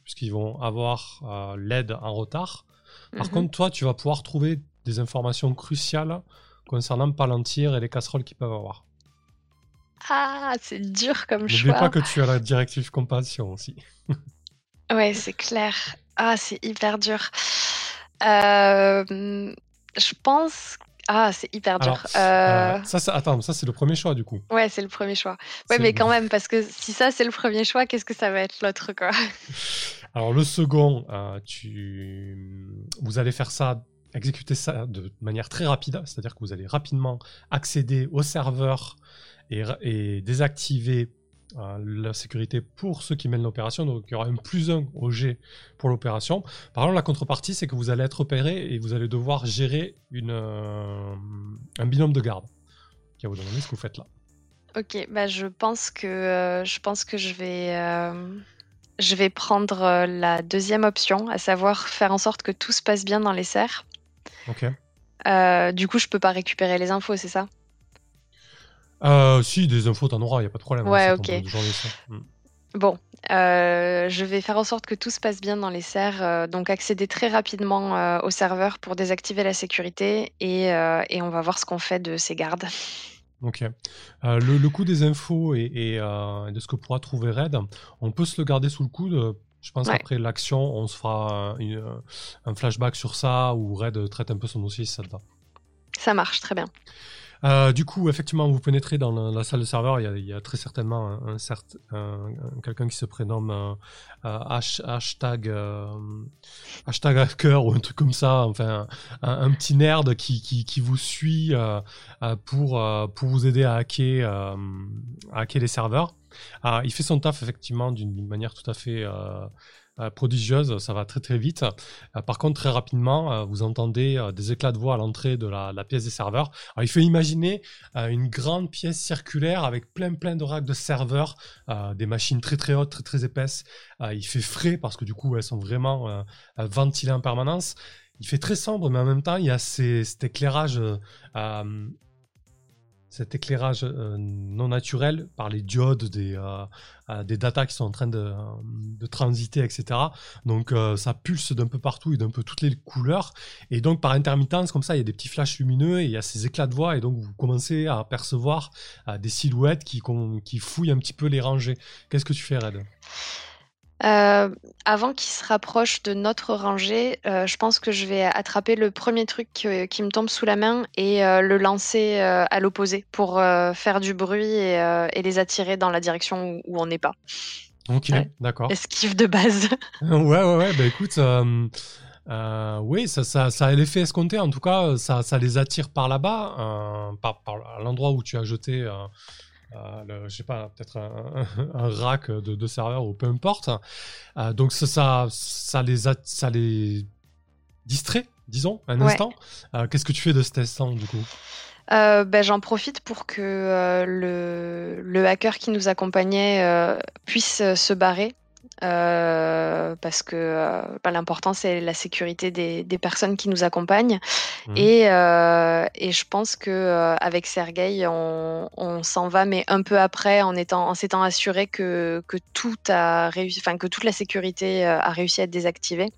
puisqu'ils 0.03 0.31
vont 0.31 0.59
avoir 0.61 1.21
euh, 1.23 1.57
l'aide 1.57 1.91
en 2.01 2.13
retard. 2.13 2.65
Par 3.17 3.27
Mhm. 3.27 3.31
contre, 3.33 3.51
toi, 3.51 3.69
tu 3.69 3.83
vas 3.85 3.93
pouvoir 3.93 4.23
trouver 4.23 4.61
des 4.85 4.99
informations 4.99 5.53
cruciales 5.53 6.21
concernant 6.67 7.11
Palantir 7.11 7.75
et 7.75 7.79
les 7.79 7.89
casseroles 7.89 8.23
qu'ils 8.23 8.37
peuvent 8.37 8.53
avoir. 8.53 8.85
Ah, 10.09 10.53
c'est 10.61 10.79
dur 10.79 11.27
comme 11.27 11.47
choix. 11.47 11.57
N'oublie 11.73 11.79
pas 11.79 11.89
que 11.89 11.99
tu 11.99 12.21
as 12.21 12.25
la 12.25 12.39
directive 12.39 12.89
compassion 12.89 13.51
aussi. 13.51 13.75
ouais, 14.91 15.13
c'est 15.13 15.33
clair. 15.33 15.75
Ah, 16.15 16.37
c'est 16.37 16.63
hyper 16.65 16.97
dur. 16.97 17.19
Euh, 18.23 19.03
je 19.97 20.13
pense. 20.23 20.77
Ah, 21.13 21.33
c'est 21.33 21.53
hyper 21.53 21.77
dur. 21.77 22.01
Euh, 22.15 22.77
euh, 22.77 22.83
ça, 22.83 23.13
attends, 23.13 23.41
ça 23.41 23.53
c'est 23.53 23.65
le 23.65 23.73
premier 23.73 23.95
choix 23.95 24.15
du 24.15 24.23
coup. 24.23 24.39
Ouais, 24.49 24.69
c'est 24.69 24.81
le 24.81 24.87
premier 24.87 25.15
choix. 25.15 25.35
Ouais, 25.69 25.77
mais 25.77 25.91
quand 25.91 26.07
même, 26.07 26.29
parce 26.29 26.47
que 26.47 26.63
si 26.63 26.93
ça 26.93 27.11
c'est 27.11 27.25
le 27.25 27.31
premier 27.31 27.65
choix, 27.65 27.85
qu'est-ce 27.85 28.05
que 28.05 28.13
ça 28.13 28.31
va 28.31 28.39
être 28.39 28.61
l'autre 28.61 28.93
quoi? 28.93 29.11
Alors 30.13 30.31
le 30.31 30.45
second, 30.45 31.05
tu... 31.45 32.65
vous 33.01 33.19
allez 33.19 33.33
faire 33.33 33.51
ça, 33.51 33.83
exécuter 34.13 34.55
ça 34.55 34.85
de 34.85 35.11
manière 35.19 35.49
très 35.49 35.65
rapide, 35.65 36.01
c'est-à-dire 36.05 36.33
que 36.33 36.39
vous 36.39 36.53
allez 36.53 36.65
rapidement 36.65 37.19
accéder 37.49 38.07
au 38.13 38.23
serveur 38.23 38.95
et, 39.49 40.21
désactiver 40.21 41.01
euh, 41.03 41.20
la 41.57 42.13
sécurité 42.13 42.61
pour 42.61 43.03
ceux 43.03 43.15
qui 43.15 43.27
mènent 43.27 43.43
l'opération. 43.43 43.85
Donc 43.85 44.05
il 44.07 44.11
y 44.11 44.15
aura 44.15 44.27
un 44.27 44.35
plus 44.35 44.71
un 44.71 44.85
au 44.93 45.11
G 45.11 45.39
pour 45.77 45.89
l'opération. 45.89 46.43
Par 46.73 46.85
contre, 46.85 46.95
la 46.95 47.01
contrepartie, 47.01 47.53
c'est 47.53 47.67
que 47.67 47.75
vous 47.75 47.89
allez 47.89 48.03
être 48.03 48.21
opéré 48.21 48.73
et 48.73 48.79
vous 48.79 48.93
allez 48.93 49.07
devoir 49.07 49.45
gérer 49.45 49.95
une, 50.11 50.31
euh, 50.31 51.15
un 51.79 51.85
binôme 51.85 52.13
de 52.13 52.21
garde 52.21 52.45
qui 53.17 53.25
va 53.25 53.29
vous 53.29 53.35
demander 53.35 53.61
ce 53.61 53.65
que 53.65 53.71
vous 53.71 53.81
faites 53.81 53.97
là. 53.97 54.05
Ok, 54.77 55.07
bah 55.09 55.27
je 55.27 55.47
pense 55.47 55.91
que 55.91 56.07
euh, 56.07 56.63
je 56.63 56.79
pense 56.79 57.03
que 57.03 57.17
je 57.17 57.33
vais 57.33 57.75
je 58.99 59.15
vais 59.15 59.29
prendre 59.29 60.05
la 60.05 60.41
deuxième 60.43 60.83
option, 60.83 61.27
à 61.27 61.37
savoir 61.37 61.87
faire 61.87 62.11
en 62.11 62.19
sorte 62.19 62.43
que 62.43 62.51
tout 62.51 62.71
se 62.71 62.83
passe 62.83 63.03
bien 63.03 63.19
dans 63.19 63.31
les 63.31 63.43
serres. 63.43 63.85
Ok. 64.47 64.65
du 65.73 65.87
coup, 65.87 65.97
je 65.97 66.07
peux 66.07 66.19
pas 66.19 66.31
récupérer 66.31 66.77
les 66.77 66.91
infos, 66.91 67.15
c'est 67.15 67.27
ça? 67.27 67.47
Euh, 69.03 69.41
si, 69.43 69.67
des 69.67 69.87
infos, 69.87 70.07
t'en 70.07 70.21
auras, 70.21 70.41
il 70.41 70.45
a 70.45 70.49
pas 70.49 70.57
de 70.57 70.63
problème. 70.63 70.87
Hein, 70.87 70.91
ouais, 70.91 71.11
ok. 71.11 71.29
Mm. 72.09 72.19
Bon, 72.73 72.97
euh, 73.29 74.07
je 74.09 74.23
vais 74.23 74.39
faire 74.39 74.57
en 74.57 74.63
sorte 74.63 74.85
que 74.85 74.95
tout 74.95 75.09
se 75.09 75.19
passe 75.19 75.41
bien 75.41 75.57
dans 75.57 75.69
les 75.69 75.81
serres, 75.81 76.23
euh, 76.23 76.47
donc 76.47 76.69
accéder 76.69 77.07
très 77.07 77.27
rapidement 77.27 77.97
euh, 77.97 78.19
au 78.23 78.29
serveur 78.29 78.79
pour 78.79 78.95
désactiver 78.95 79.43
la 79.43 79.53
sécurité 79.53 80.31
et, 80.39 80.67
et 80.67 81.21
on 81.21 81.29
va 81.29 81.41
voir 81.41 81.59
ce 81.59 81.65
qu'on 81.65 81.79
fait 81.79 81.99
de 81.99 82.17
ces 82.17 82.35
gardes. 82.35 82.65
Ok. 83.41 83.63
Le, 84.23 84.57
le, 84.57 84.69
coup 84.69 84.85
des 84.85 85.03
infos 85.03 85.55
et, 85.55 85.71
et 85.73 85.97
de 85.97 86.59
ce 86.59 86.67
que 86.67 86.75
pourra 86.75 86.99
trouver 86.99 87.31
Red, 87.31 87.57
on 87.99 88.11
peut 88.11 88.25
se 88.25 88.39
le 88.39 88.45
garder 88.45 88.69
sous 88.69 88.83
le 88.83 88.89
coude. 88.89 89.35
Je 89.61 89.71
pense 89.71 89.89
qu'après 89.89 90.17
l'action, 90.17 90.59
on 90.59 90.87
se 90.87 90.95
fera 90.95 91.57
un 92.45 92.55
flashback 92.55 92.95
sur 92.95 93.15
ça 93.15 93.53
où 93.55 93.73
Red 93.73 94.09
traite 94.09 94.31
un 94.31 94.37
peu 94.37 94.47
son 94.47 94.59
dossier 94.61 94.85
si 94.85 94.93
ça 94.93 95.03
te 95.03 95.09
va. 95.09 95.19
Ça 95.97 96.13
marche, 96.13 96.39
très 96.39 96.55
bien. 96.55 96.65
Euh, 97.43 97.71
du 97.71 97.85
coup, 97.85 98.09
effectivement, 98.09 98.49
vous 98.49 98.59
pénétrez 98.59 98.97
dans 98.97 99.31
la, 99.31 99.43
salle 99.43 99.61
de 99.61 99.65
serveur. 99.65 99.99
Il 99.99 100.25
y 100.25 100.33
a, 100.33 100.41
très 100.41 100.57
certainement 100.57 101.19
un, 101.25 101.37
quelqu'un 102.63 102.87
qui 102.87 102.95
se 102.95 103.05
prénomme 103.05 103.49
euh, 103.51 103.73
euh, 104.25 104.39
hashtag, 104.47 105.51
hashtag 106.85 107.17
hacker 107.17 107.65
ou 107.65 107.73
un 107.73 107.79
truc 107.79 107.95
comme 107.95 108.13
ça. 108.13 108.45
Enfin, 108.45 108.87
un, 109.21 109.51
petit 109.51 109.75
nerd 109.75 110.15
qui, 110.15 110.65
vous 110.81 110.97
suit 110.97 111.53
pour, 112.45 113.09
pour 113.15 113.29
vous 113.29 113.47
aider 113.47 113.63
à 113.63 113.75
hacker, 113.75 114.29
à 115.31 115.39
hacker 115.41 115.61
les 115.61 115.67
serveurs. 115.67 116.15
il 116.83 116.91
fait 116.91 117.03
son 117.03 117.19
taf 117.19 117.41
effectivement 117.43 117.91
d'une 117.91 118.27
manière 118.27 118.53
tout 118.53 118.69
à 118.69 118.73
fait 118.73 119.03
euh, 119.03 119.45
prodigieuse, 120.15 120.77
ça 120.79 120.93
va 120.93 121.05
très 121.05 121.19
très 121.19 121.37
vite. 121.37 121.63
Euh, 122.15 122.21
par 122.21 122.37
contre, 122.37 122.59
très 122.59 122.69
rapidement, 122.69 123.31
euh, 123.33 123.45
vous 123.45 123.61
entendez 123.63 124.29
des 124.33 124.51
éclats 124.51 124.71
de 124.71 124.77
voix 124.77 124.95
à 124.95 124.97
l'entrée 124.97 125.37
de 125.37 125.47
la, 125.47 125.73
pièce 125.83 126.05
des 126.05 126.09
serveurs. 126.09 126.51
Il 126.79 126.87
faut 126.87 126.99
imaginer 126.99 127.61
une 127.95 128.27
grande 128.29 128.71
pièce 128.71 128.99
circulaire 128.99 129.63
avec 129.63 129.93
plein 129.93 130.13
plein 130.13 130.35
de 130.35 130.43
racks 130.43 130.65
de 130.65 130.73
serveurs, 130.73 131.35
des 131.95 132.05
machines 132.05 132.39
très 132.39 132.57
très 132.57 132.73
hautes, 132.73 132.91
très 132.91 133.03
très 133.03 133.25
épaisses. 133.25 133.63
il 134.11 134.23
fait 134.23 134.41
frais 134.41 134.77
parce 134.77 134.95
que 134.95 135.05
du 135.05 135.13
coup, 135.13 135.35
elles 135.35 135.43
sont 135.43 135.57
vraiment 135.57 136.23
ventilées 136.57 137.11
en 137.11 137.21
permanence. 137.21 137.75
Il 138.19 138.27
fait 138.27 138.37
très 138.37 138.55
sombre, 138.55 138.89
mais 138.89 138.99
en 138.99 139.05
même 139.05 139.23
temps, 139.23 139.37
il 139.37 139.45
y 139.45 139.49
a 139.49 139.57
cet 139.57 140.23
éclairage 140.23 140.79
cet 143.11 143.35
éclairage 143.35 143.83
euh, 143.83 144.15
non 144.17 144.69
naturel 144.69 145.27
par 145.35 145.49
les 145.49 145.61
diodes 145.61 146.05
des, 146.05 146.33
euh, 146.37 146.65
euh, 147.09 147.23
des 147.25 147.35
datas 147.35 147.65
qui 147.65 147.75
sont 147.75 147.83
en 147.83 147.91
train 147.91 148.07
de, 148.07 148.33
transiter, 149.11 149.61
etc. 149.61 149.99
Donc 150.45 150.73
ça 150.95 151.13
pulse 151.13 151.51
d'un 151.51 151.67
peu 151.67 151.77
partout 151.77 152.13
et 152.13 152.17
d'un 152.17 152.29
peu 152.29 152.43
toutes 152.43 152.61
les 152.61 152.73
couleurs. 152.75 153.33
Et 153.69 153.81
donc 153.81 153.99
par 153.99 154.11
intermittence, 154.11 154.71
comme 154.71 154.83
ça, 154.83 154.95
il 154.95 154.99
y 154.99 155.01
a 155.01 155.03
des 155.03 155.11
petits 155.11 155.27
flashs 155.27 155.59
lumineux 155.59 155.99
et 155.99 156.05
il 156.05 156.11
y 156.11 156.17
a 156.17 156.21
ces 156.21 156.45
éclats 156.45 156.67
de 156.67 156.73
voix. 156.73 156.95
Et 156.95 157.01
donc 157.01 157.17
vous 157.17 157.33
commencez 157.33 157.87
à 157.87 158.05
percevoir 158.05 158.71
des 159.19 159.29
silhouettes 159.29 159.83
qui 159.83 160.59
fouillent 160.59 160.91
un 160.91 160.99
petit 160.99 161.13
peu 161.13 161.25
les 161.25 161.41
rangées. 161.41 161.77
Qu'est-ce 162.09 162.25
que 162.25 162.33
tu 162.33 162.43
fais, 162.43 162.57
Red? 162.57 162.81
Euh, 164.03 164.49
avant 164.85 165.13
qu'il 165.13 165.29
se 165.29 165.45
rapproche 165.45 166.01
de 166.03 166.13
notre 166.13 166.53
rangée, 166.55 167.19
euh, 167.25 167.45
je 167.45 167.57
pense 167.57 167.79
que 167.79 167.91
je 167.91 168.05
vais 168.05 168.23
attraper 168.23 168.75
le 168.75 168.89
premier 168.89 169.25
truc 169.25 169.47
qui, 169.53 169.67
me 169.67 170.09
tombe 170.09 170.29
sous 170.29 170.45
la 170.45 170.55
main 170.55 170.83
et 170.97 171.23
euh, 171.23 171.41
le 171.41 171.57
lancer 171.57 172.19
à 172.19 172.59
l'opposé 172.59 173.05
pour 173.11 173.41
faire 173.73 173.99
du 173.99 174.13
bruit 174.13 174.45
et, 174.45 175.21
les 175.21 175.39
attirer 175.39 175.77
dans 175.77 175.89
la 175.89 175.99
direction 175.99 176.61
où, 176.65 176.81
on 176.81 176.87
n'est 176.87 176.97
pas. 176.97 177.13
Ok, 177.89 178.11
d'accord. 178.39 178.71
Esquive 178.71 179.15
de 179.15 179.27
base. 179.27 179.69
ouais, 180.01 180.17
ouais, 180.17 180.55
ouais. 180.55 180.73
Bah 180.73 180.85
écoute, 180.85 181.19
oui, 182.83 183.07
ça, 183.07 183.23
ça, 183.23 183.51
ça 183.51 183.67
a 183.67 183.71
l'effet 183.73 184.01
escompté. 184.01 184.39
En 184.39 184.49
tout 184.49 184.59
cas, 184.59 184.97
ça, 184.97 185.21
ça 185.21 185.37
les 185.37 185.57
attire 185.57 185.89
par 185.89 186.07
là-bas, 186.07 187.13
par, 187.21 187.43
par 187.43 187.57
l'endroit 187.83 188.11
où 188.11 188.23
tu 188.23 188.37
as 188.37 188.43
jeté 188.43 188.87
euh, 189.75 190.25
je 190.27 190.35
sais 190.35 190.43
pas, 190.43 190.71
peut-être 190.75 190.97
un, 190.97 191.89
rack 191.89 192.29
de, 192.29 192.55
de 192.55 192.67
serveurs 192.67 193.05
ou 193.05 193.13
peu 193.13 193.27
importe. 193.27 193.69
Euh, 194.37 194.53
donc 194.53 194.71
ça, 194.71 194.87
ça, 194.87 195.27
ça, 195.29 195.81
les 195.81 195.97
ça 196.23 196.49
les 196.49 197.05
distrait, 197.85 198.27
disons, 198.47 198.81
un 198.87 199.01
instant. 199.01 199.33
Euh, 199.75 199.87
qu'est-ce 199.87 200.05
que 200.05 200.13
tu 200.13 200.21
fais 200.21 200.33
de 200.33 200.41
cet 200.41 200.57
instant 200.57 200.91
du 200.91 201.05
coup? 201.05 201.25
Ben, 201.89 202.41
J'en 202.41 202.61
profite 202.61 203.01
pour 203.01 203.25
que 203.25 204.05
le, 204.07 205.01
le, 205.01 205.27
hacker 205.27 205.57
qui 205.57 205.71
nous 205.71 205.89
accompagnait 205.89 206.97
puisse 207.25 207.57
se 207.75 207.93
barrer 207.93 208.33
euh, 208.83 209.95
parce 210.01 210.23
que 210.23 210.35
euh, 210.35 210.81
bah, 211.03 211.11
l'important 211.11 211.53
c'est 211.53 211.81
la 211.81 211.93
sécurité 211.93 212.49
des, 212.49 212.83
des, 212.83 212.97
personnes 212.97 213.37
qui 213.37 213.47
nous 213.47 213.63
accompagnent. 213.63 214.19
Mmh. 214.65 214.73
Et, 214.75 215.09
euh, 215.11 215.85
et, 215.93 216.11
je 216.11 216.25
pense 216.27 216.55
que 216.55 217.15
avec 217.21 217.45
Sergei, 217.45 218.07
on, 218.07 218.69
on 218.75 219.03
s'en 219.03 219.27
va, 219.27 219.45
mais 219.45 219.63
un 219.67 219.83
peu 219.83 219.99
après, 219.99 220.41
en 220.41 220.55
étant, 220.55 220.89
en 220.89 220.95
s'étant 220.95 221.21
assuré 221.21 221.67
que, 221.67 222.23
que 222.27 222.37
tout 222.53 222.75
a 222.89 223.29
réussi, 223.29 223.59
enfin 223.63 223.77
que 223.77 223.85
toute 223.85 224.03
la 224.03 224.11
sécurité 224.11 224.83
a 224.83 225.11
réussi 225.11 225.41
à 225.41 225.43
être 225.43 225.51
désactivée. 225.51 226.11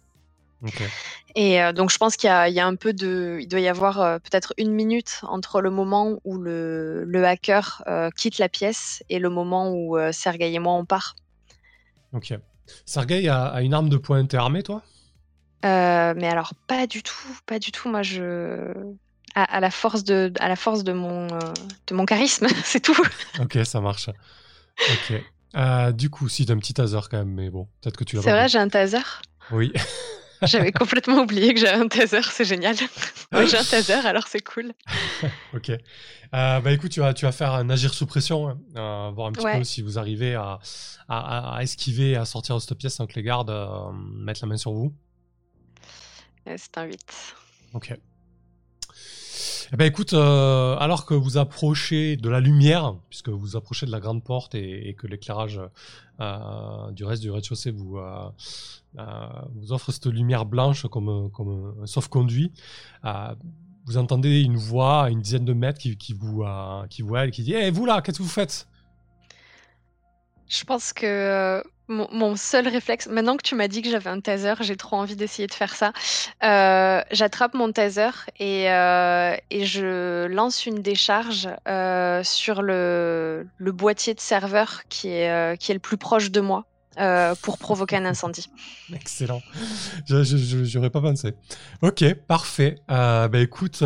Et 1.36 1.60
donc 1.74 1.92
je 1.92 1.98
pense 1.98 2.16
qu'il 2.16 2.30
y, 2.30 2.52
y, 2.54 2.60
a 2.62 2.66
un 2.66 2.76
peu 2.76 2.94
de, 2.94 3.40
il 3.42 3.50
doit 3.50 3.60
y 3.60 3.68
avoir 3.68 4.22
peut-être 4.22 4.54
une 4.58 4.72
minute 4.72 5.20
entre 5.24 5.60
le 5.60 5.70
moment 5.70 6.18
où 6.24 6.38
le, 6.38 7.04
le 7.04 7.26
hacker 7.26 7.84
quitte 8.16 8.38
la 8.38 8.48
pièce 8.48 9.04
et 9.10 9.20
le 9.20 9.30
moment 9.30 9.74
où 9.74 9.98
Sergei 10.14 10.54
et 10.54 10.60
moi 10.60 10.74
on 10.74 10.86
part. 10.86 11.16
Ok. 12.14 12.34
Sergei 12.86 13.28
a, 13.28 13.62
une 13.62 13.74
arme 13.74 13.90
de 13.90 13.98
poing 13.98 14.20
interarmée, 14.20 14.64
toi? 14.64 14.82
Euh, 15.66 16.14
Mais 16.16 16.28
alors, 16.28 16.54
pas 16.68 16.88
du 16.88 17.04
tout, 17.04 17.38
pas 17.46 17.60
du 17.60 17.72
tout. 17.72 17.90
Moi, 17.90 18.04
je. 18.04 18.74
À, 19.36 19.60
la 19.60 19.72
force 19.72 20.04
de, 20.04 20.32
à 20.40 20.48
la 20.48 20.56
force 20.56 20.84
de 20.84 20.94
mon, 20.94 21.28
euh, 21.28 21.40
de 21.88 21.96
mon 21.96 22.06
charisme, 22.06 22.48
c'est 22.64 22.82
tout. 22.82 22.96
ok, 23.40 23.60
ça 23.66 23.82
marche. 23.82 24.10
Ok. 24.80 25.24
Euh, 25.56 25.92
du 25.92 26.12
coup, 26.12 26.30
si, 26.30 26.46
t'as 26.46 26.54
un 26.54 26.60
petit 26.60 26.76
taser 26.76 27.00
quand 27.10 27.18
même, 27.18 27.34
mais 27.34 27.50
bon, 27.50 27.68
peut-être 27.82 27.98
que 27.98 28.04
tu 28.04 28.16
l'as 28.16 28.22
C'est 28.22 28.32
vrai, 28.32 28.48
j'ai 28.48 28.60
un 28.60 28.70
taser? 28.70 29.00
Oui. 29.52 29.74
J'avais 30.48 30.72
complètement 30.72 31.20
oublié 31.20 31.54
que 31.54 31.60
j'avais 31.60 31.82
un 31.82 31.88
taser, 31.88 32.22
c'est 32.24 32.46
génial. 32.46 32.76
j'ai 32.76 33.58
un 33.58 33.64
taser, 33.64 33.94
alors 34.06 34.28
c'est 34.28 34.44
cool. 34.44 34.74
ok. 35.54 35.70
Euh, 35.70 36.60
bah 36.60 36.72
écoute, 36.72 36.92
tu 36.92 37.00
vas, 37.00 37.14
tu 37.14 37.26
vas 37.26 37.32
faire 37.32 37.54
un 37.54 37.70
agir 37.70 37.94
sous 37.94 38.06
pression, 38.06 38.50
hein. 38.50 38.60
euh, 38.76 39.12
voir 39.12 39.28
un 39.28 39.32
petit 39.32 39.46
peu 39.46 39.64
si 39.64 39.82
vous 39.82 40.00
arrivez 40.00 40.36
à, 40.36 40.60
à, 41.08 41.56
à, 41.56 41.64
esquiver, 41.64 42.16
à 42.16 42.26
sortir 42.26 42.56
de 42.56 42.60
cette 42.60 42.78
pièce 42.78 42.96
sans 42.96 43.06
que 43.06 43.14
les 43.14 43.24
gardes 43.24 43.52
euh, 43.52 43.92
mettent 43.94 44.42
la 44.42 44.48
main 44.48 44.58
sur 44.58 44.74
vous. 44.74 44.94
C'est 46.46 46.78
un 46.78 46.84
8. 46.84 47.00
Ok. 47.74 47.98
Eh 49.72 49.78
ben 49.78 49.86
écoute, 49.86 50.14
euh, 50.14 50.76
alors 50.78 51.06
que 51.06 51.14
vous 51.14 51.38
approchez 51.38 52.18
de 52.18 52.30
la 52.30 52.40
lumière, 52.40 52.96
puisque 53.10 53.30
vous 53.30 53.56
approchez 53.56 53.86
de 53.86 53.92
la 53.92 54.00
grande 54.00 54.24
porte 54.24 54.56
et, 54.56 54.96
que 54.98 55.08
l'éclairage 55.08 55.60
euh, 56.20 56.92
du 56.92 57.06
reste 57.06 57.22
du 57.22 57.32
rez-de-chaussée 57.32 57.72
vous, 57.72 57.98
euh, 57.98 58.30
vous 59.56 59.72
offre 59.72 59.92
cette 59.92 60.08
lumière 60.08 60.46
blanche 60.46 60.86
comme, 60.88 61.32
un 61.82 61.86
sauf-conduit, 61.86 62.52
vous 63.86 63.98
entendez 63.98 64.42
une 64.42 64.58
voix 64.58 65.04
à 65.04 65.10
une 65.10 65.22
dizaine 65.22 65.46
de 65.46 65.54
mètres 65.54 65.80
qui, 65.80 66.14
vous, 66.14 66.46
qui 66.90 67.04
et 67.04 67.32
qui 67.32 67.44
dit 67.44 67.54
hey, 67.54 67.72
vous 67.72 67.86
là, 67.86 68.02
qu'est-ce 68.02 68.18
que 68.18 68.24
vous 68.24 68.30
faites? 68.30 68.68
Je 70.48 70.64
pense 70.66 70.94
que 70.94 71.64
mon, 71.94 72.36
seul 72.36 72.68
réflexe, 72.68 73.08
maintenant 73.08 73.38
que 73.38 73.44
tu 73.44 73.56
m'as 73.56 73.68
dit 73.68 73.82
que 73.82 73.90
j'avais 73.90 74.10
un 74.10 74.20
taser, 74.20 74.54
j'ai 74.62 74.76
trop 74.76 74.98
envie 74.98 75.16
d'essayer 75.16 75.48
de 75.48 75.54
faire 75.54 75.76
ça. 75.76 75.94
Euh, 76.44 77.02
j'attrape 77.12 77.54
mon 77.54 77.72
taser 77.72 78.10
et, 78.40 78.72
euh, 78.72 79.36
et, 79.50 79.66
je 79.66 80.26
lance 80.28 80.66
une 80.66 80.82
décharge 80.82 81.50
euh, 81.68 82.24
sur 82.24 82.62
le, 82.62 83.48
boîtier 83.60 84.14
de 84.14 84.20
serveur 84.20 84.84
qui 84.90 85.10
est, 85.10 85.70
le 85.70 85.80
plus 85.80 85.98
proche 85.98 86.32
de 86.32 86.42
moi. 86.42 86.66
pour 87.42 87.58
provoquer 87.58 87.98
un 87.98 88.06
incendie. 88.06 88.50
Excellent. 88.94 89.42
Je 90.06 90.78
n'aurais 90.78 90.90
pas 90.90 91.02
pensé. 91.02 91.34
Ok, 91.82 92.04
parfait. 92.28 92.76
bah 92.88 93.30
écoute, 93.40 93.84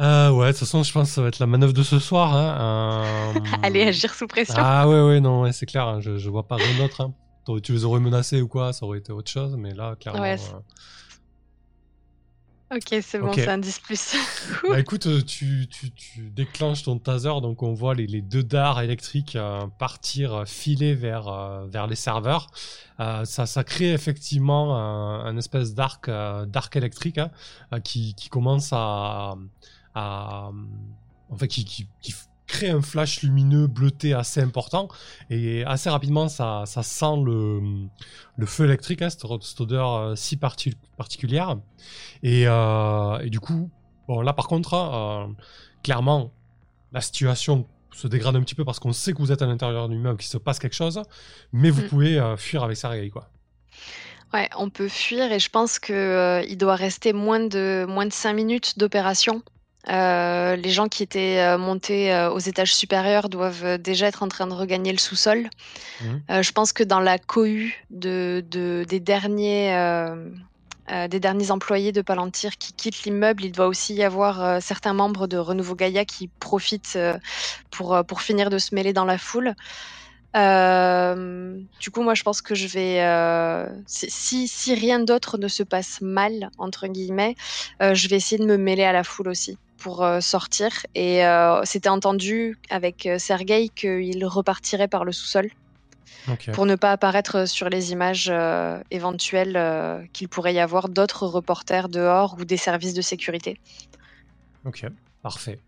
euh, 0.00 0.30
ouais, 0.30 0.48
de 0.48 0.52
toute 0.52 0.60
façon, 0.60 0.82
je 0.82 0.92
pense 0.92 1.08
que 1.08 1.14
ça 1.14 1.22
va 1.22 1.28
être 1.28 1.38
la 1.38 1.46
manœuvre 1.46 1.72
de 1.72 1.82
ce 1.82 1.98
soir. 1.98 2.34
Hein. 2.34 3.34
Euh... 3.36 3.40
Allez, 3.62 3.82
agir 3.82 4.12
sous 4.12 4.26
pression. 4.26 4.56
Ah 4.58 4.88
ouais, 4.88 5.00
ouais, 5.00 5.20
non, 5.20 5.50
c'est 5.52 5.66
clair. 5.66 5.86
Hein, 5.86 6.00
je, 6.00 6.18
je 6.18 6.30
vois 6.30 6.48
pas 6.48 6.56
rien 6.56 6.78
d'autre. 6.78 7.00
Hein. 7.00 7.14
Tu 7.62 7.72
les 7.72 7.84
aurais 7.84 8.00
menacés 8.00 8.40
ou 8.40 8.48
quoi, 8.48 8.72
ça 8.72 8.86
aurait 8.86 8.98
été 8.98 9.12
autre 9.12 9.30
chose, 9.30 9.54
mais 9.56 9.72
là, 9.72 9.94
clairement. 10.00 10.22
Ouais, 10.22 10.36
euh... 10.40 10.58
Ok, 12.74 13.02
c'est 13.02 13.20
bon, 13.20 13.32
c'est 13.32 13.46
un 13.46 13.58
10 13.58 13.78
plus. 13.80 14.16
bah 14.68 14.80
écoute, 14.80 15.06
tu, 15.26 15.68
tu, 15.68 15.92
tu, 15.92 16.30
déclenches 16.30 16.82
ton 16.82 16.98
taser, 16.98 17.40
donc 17.40 17.62
on 17.62 17.72
voit 17.74 17.94
les, 17.94 18.06
les 18.06 18.22
deux 18.22 18.42
dards 18.42 18.80
électriques 18.80 19.38
partir, 19.78 20.42
filer 20.48 20.94
vers, 20.94 21.66
vers 21.68 21.86
les 21.86 21.94
serveurs. 21.94 22.48
ça, 22.98 23.24
ça 23.24 23.62
crée 23.62 23.92
effectivement 23.92 24.74
un, 24.76 25.24
un 25.24 25.36
espèce 25.36 25.74
d'arc 25.74 26.10
d'arc 26.10 26.74
électrique 26.74 27.18
hein, 27.18 27.30
qui, 27.80 28.14
qui 28.14 28.28
commence 28.28 28.70
à, 28.72 29.34
à, 29.94 30.50
en 31.30 31.36
fait, 31.36 31.48
qui, 31.48 31.64
qui, 31.64 31.86
qui 32.00 32.14
crée 32.46 32.70
un 32.70 32.82
flash 32.82 33.22
lumineux 33.22 33.66
bleuté 33.66 34.12
assez 34.12 34.40
important 34.40 34.88
et 35.30 35.64
assez 35.64 35.88
rapidement 35.88 36.28
ça, 36.28 36.64
ça 36.66 36.82
sent 36.82 37.22
le, 37.24 37.60
le 38.36 38.46
feu 38.46 38.64
électrique, 38.64 39.02
hein, 39.02 39.10
cette, 39.10 39.24
odeur 39.60 39.94
euh, 39.94 40.14
si 40.14 40.36
particulière. 40.36 41.56
Et, 42.22 42.46
euh, 42.46 43.18
et, 43.20 43.30
du 43.30 43.40
coup, 43.40 43.70
bon 44.08 44.20
là 44.20 44.32
par 44.32 44.46
contre, 44.46 44.74
euh, 44.74 45.26
clairement, 45.82 46.32
la 46.92 47.00
situation 47.00 47.66
se 47.92 48.08
dégrade 48.08 48.36
un 48.36 48.42
petit 48.42 48.54
peu 48.54 48.64
parce 48.64 48.78
qu'on 48.78 48.92
sait 48.92 49.12
que 49.12 49.18
vous 49.18 49.32
êtes 49.32 49.42
à 49.42 49.46
l'intérieur 49.46 49.88
du 49.88 49.96
immeuble, 49.96 50.18
qu'il 50.18 50.28
se 50.28 50.38
passe 50.38 50.58
quelque 50.58 50.74
chose, 50.74 51.00
mais 51.52 51.70
vous 51.70 51.82
mm. 51.82 51.88
pouvez 51.88 52.34
fuir 52.36 52.64
avec 52.64 52.76
Sergei, 52.76 53.08
quoi. 53.08 53.30
Ouais, 54.32 54.50
on 54.58 54.68
peut 54.68 54.88
fuir 54.88 55.30
et 55.30 55.38
je 55.38 55.48
pense 55.48 55.78
qu'il 55.78 56.44
il 56.48 56.56
doit 56.56 56.74
rester 56.74 57.12
moins 57.12 57.38
de, 57.38 57.86
moins 57.88 58.04
de 58.04 58.12
5 58.12 58.32
minutes 58.32 58.78
d'opération 58.78 59.42
euh, 59.90 60.56
les 60.56 60.70
gens 60.70 60.88
qui 60.88 61.02
étaient 61.02 61.38
euh, 61.40 61.58
montés 61.58 62.12
euh, 62.12 62.30
aux 62.30 62.38
étages 62.38 62.74
supérieurs 62.74 63.28
doivent 63.28 63.78
déjà 63.78 64.06
être 64.06 64.22
en 64.22 64.28
train 64.28 64.46
de 64.46 64.54
regagner 64.54 64.92
le 64.92 64.98
sous-sol. 64.98 65.50
Mmh. 66.00 66.42
je 66.42 66.52
pense 66.52 66.72
que 66.72 66.82
dans 66.82 67.00
la 67.00 67.18
cohue 67.18 67.84
de, 67.90 68.44
des, 68.50 69.00
derniers, 69.00 69.72
des 70.88 71.20
derniers 71.20 71.50
employés 71.50 71.92
de 71.92 72.02
Palantir 72.02 72.56
qui 72.56 72.72
quittent 72.72 73.04
l'immeuble, 73.04 73.44
il 73.44 73.52
doit 73.52 73.68
aussi 73.68 73.94
y 73.94 74.02
avoir 74.02 74.60
certains 74.60 74.92
membres 74.92 75.26
de 75.26 75.36
Renouveau 75.36 75.74
Gaïa 75.74 76.04
qui 76.04 76.28
profitent 76.40 76.98
pour, 77.70 78.04
pour 78.06 78.22
finir 78.22 78.50
de 78.50 78.58
se 78.58 78.74
mêler 78.74 78.92
dans 78.92 79.04
la 79.04 79.18
foule. 79.18 79.54
du 80.34 81.90
coup, 81.90 82.02
moi, 82.02 82.14
je 82.14 82.22
pense 82.22 82.42
que 82.42 82.54
je 82.54 82.66
vais, 82.66 83.84
si, 83.86 84.48
si 84.48 84.74
rien 84.74 84.98
d'autre 84.98 85.38
ne 85.38 85.48
se 85.48 85.62
passe 85.62 86.00
mal 86.00 86.50
entre 86.58 86.88
guillemets, 86.88 87.36
je 87.80 88.08
vais 88.08 88.16
essayer 88.16 88.38
de 88.38 88.46
me 88.46 88.56
mêler 88.56 88.84
à 88.84 88.92
la 88.92 89.04
foule 89.04 89.28
aussi 89.28 89.58
pour 89.84 90.02
euh, 90.02 90.20
sortir. 90.20 90.70
Et 90.94 91.26
euh, 91.26 91.60
c'était 91.64 91.90
entendu 91.90 92.56
avec 92.70 93.04
euh, 93.04 93.18
Sergei 93.18 93.68
qu'il 93.68 94.24
repartirait 94.24 94.88
par 94.88 95.04
le 95.04 95.12
sous-sol. 95.12 95.50
Pour 96.54 96.64
ne 96.64 96.74
pas 96.74 96.90
apparaître 96.90 97.46
sur 97.46 97.68
les 97.68 97.92
images 97.92 98.32
éventuelles 98.90 100.08
qu'il 100.14 100.30
pourrait 100.30 100.54
y 100.54 100.58
avoir 100.58 100.88
d'autres 100.88 101.26
reporters 101.26 101.90
dehors 101.90 102.36
ou 102.40 102.46
des 102.46 102.56
services 102.56 102.94
de 102.94 103.02
sécurité. 103.02 103.60
Ok, 104.64 104.86
parfait. 105.20 105.58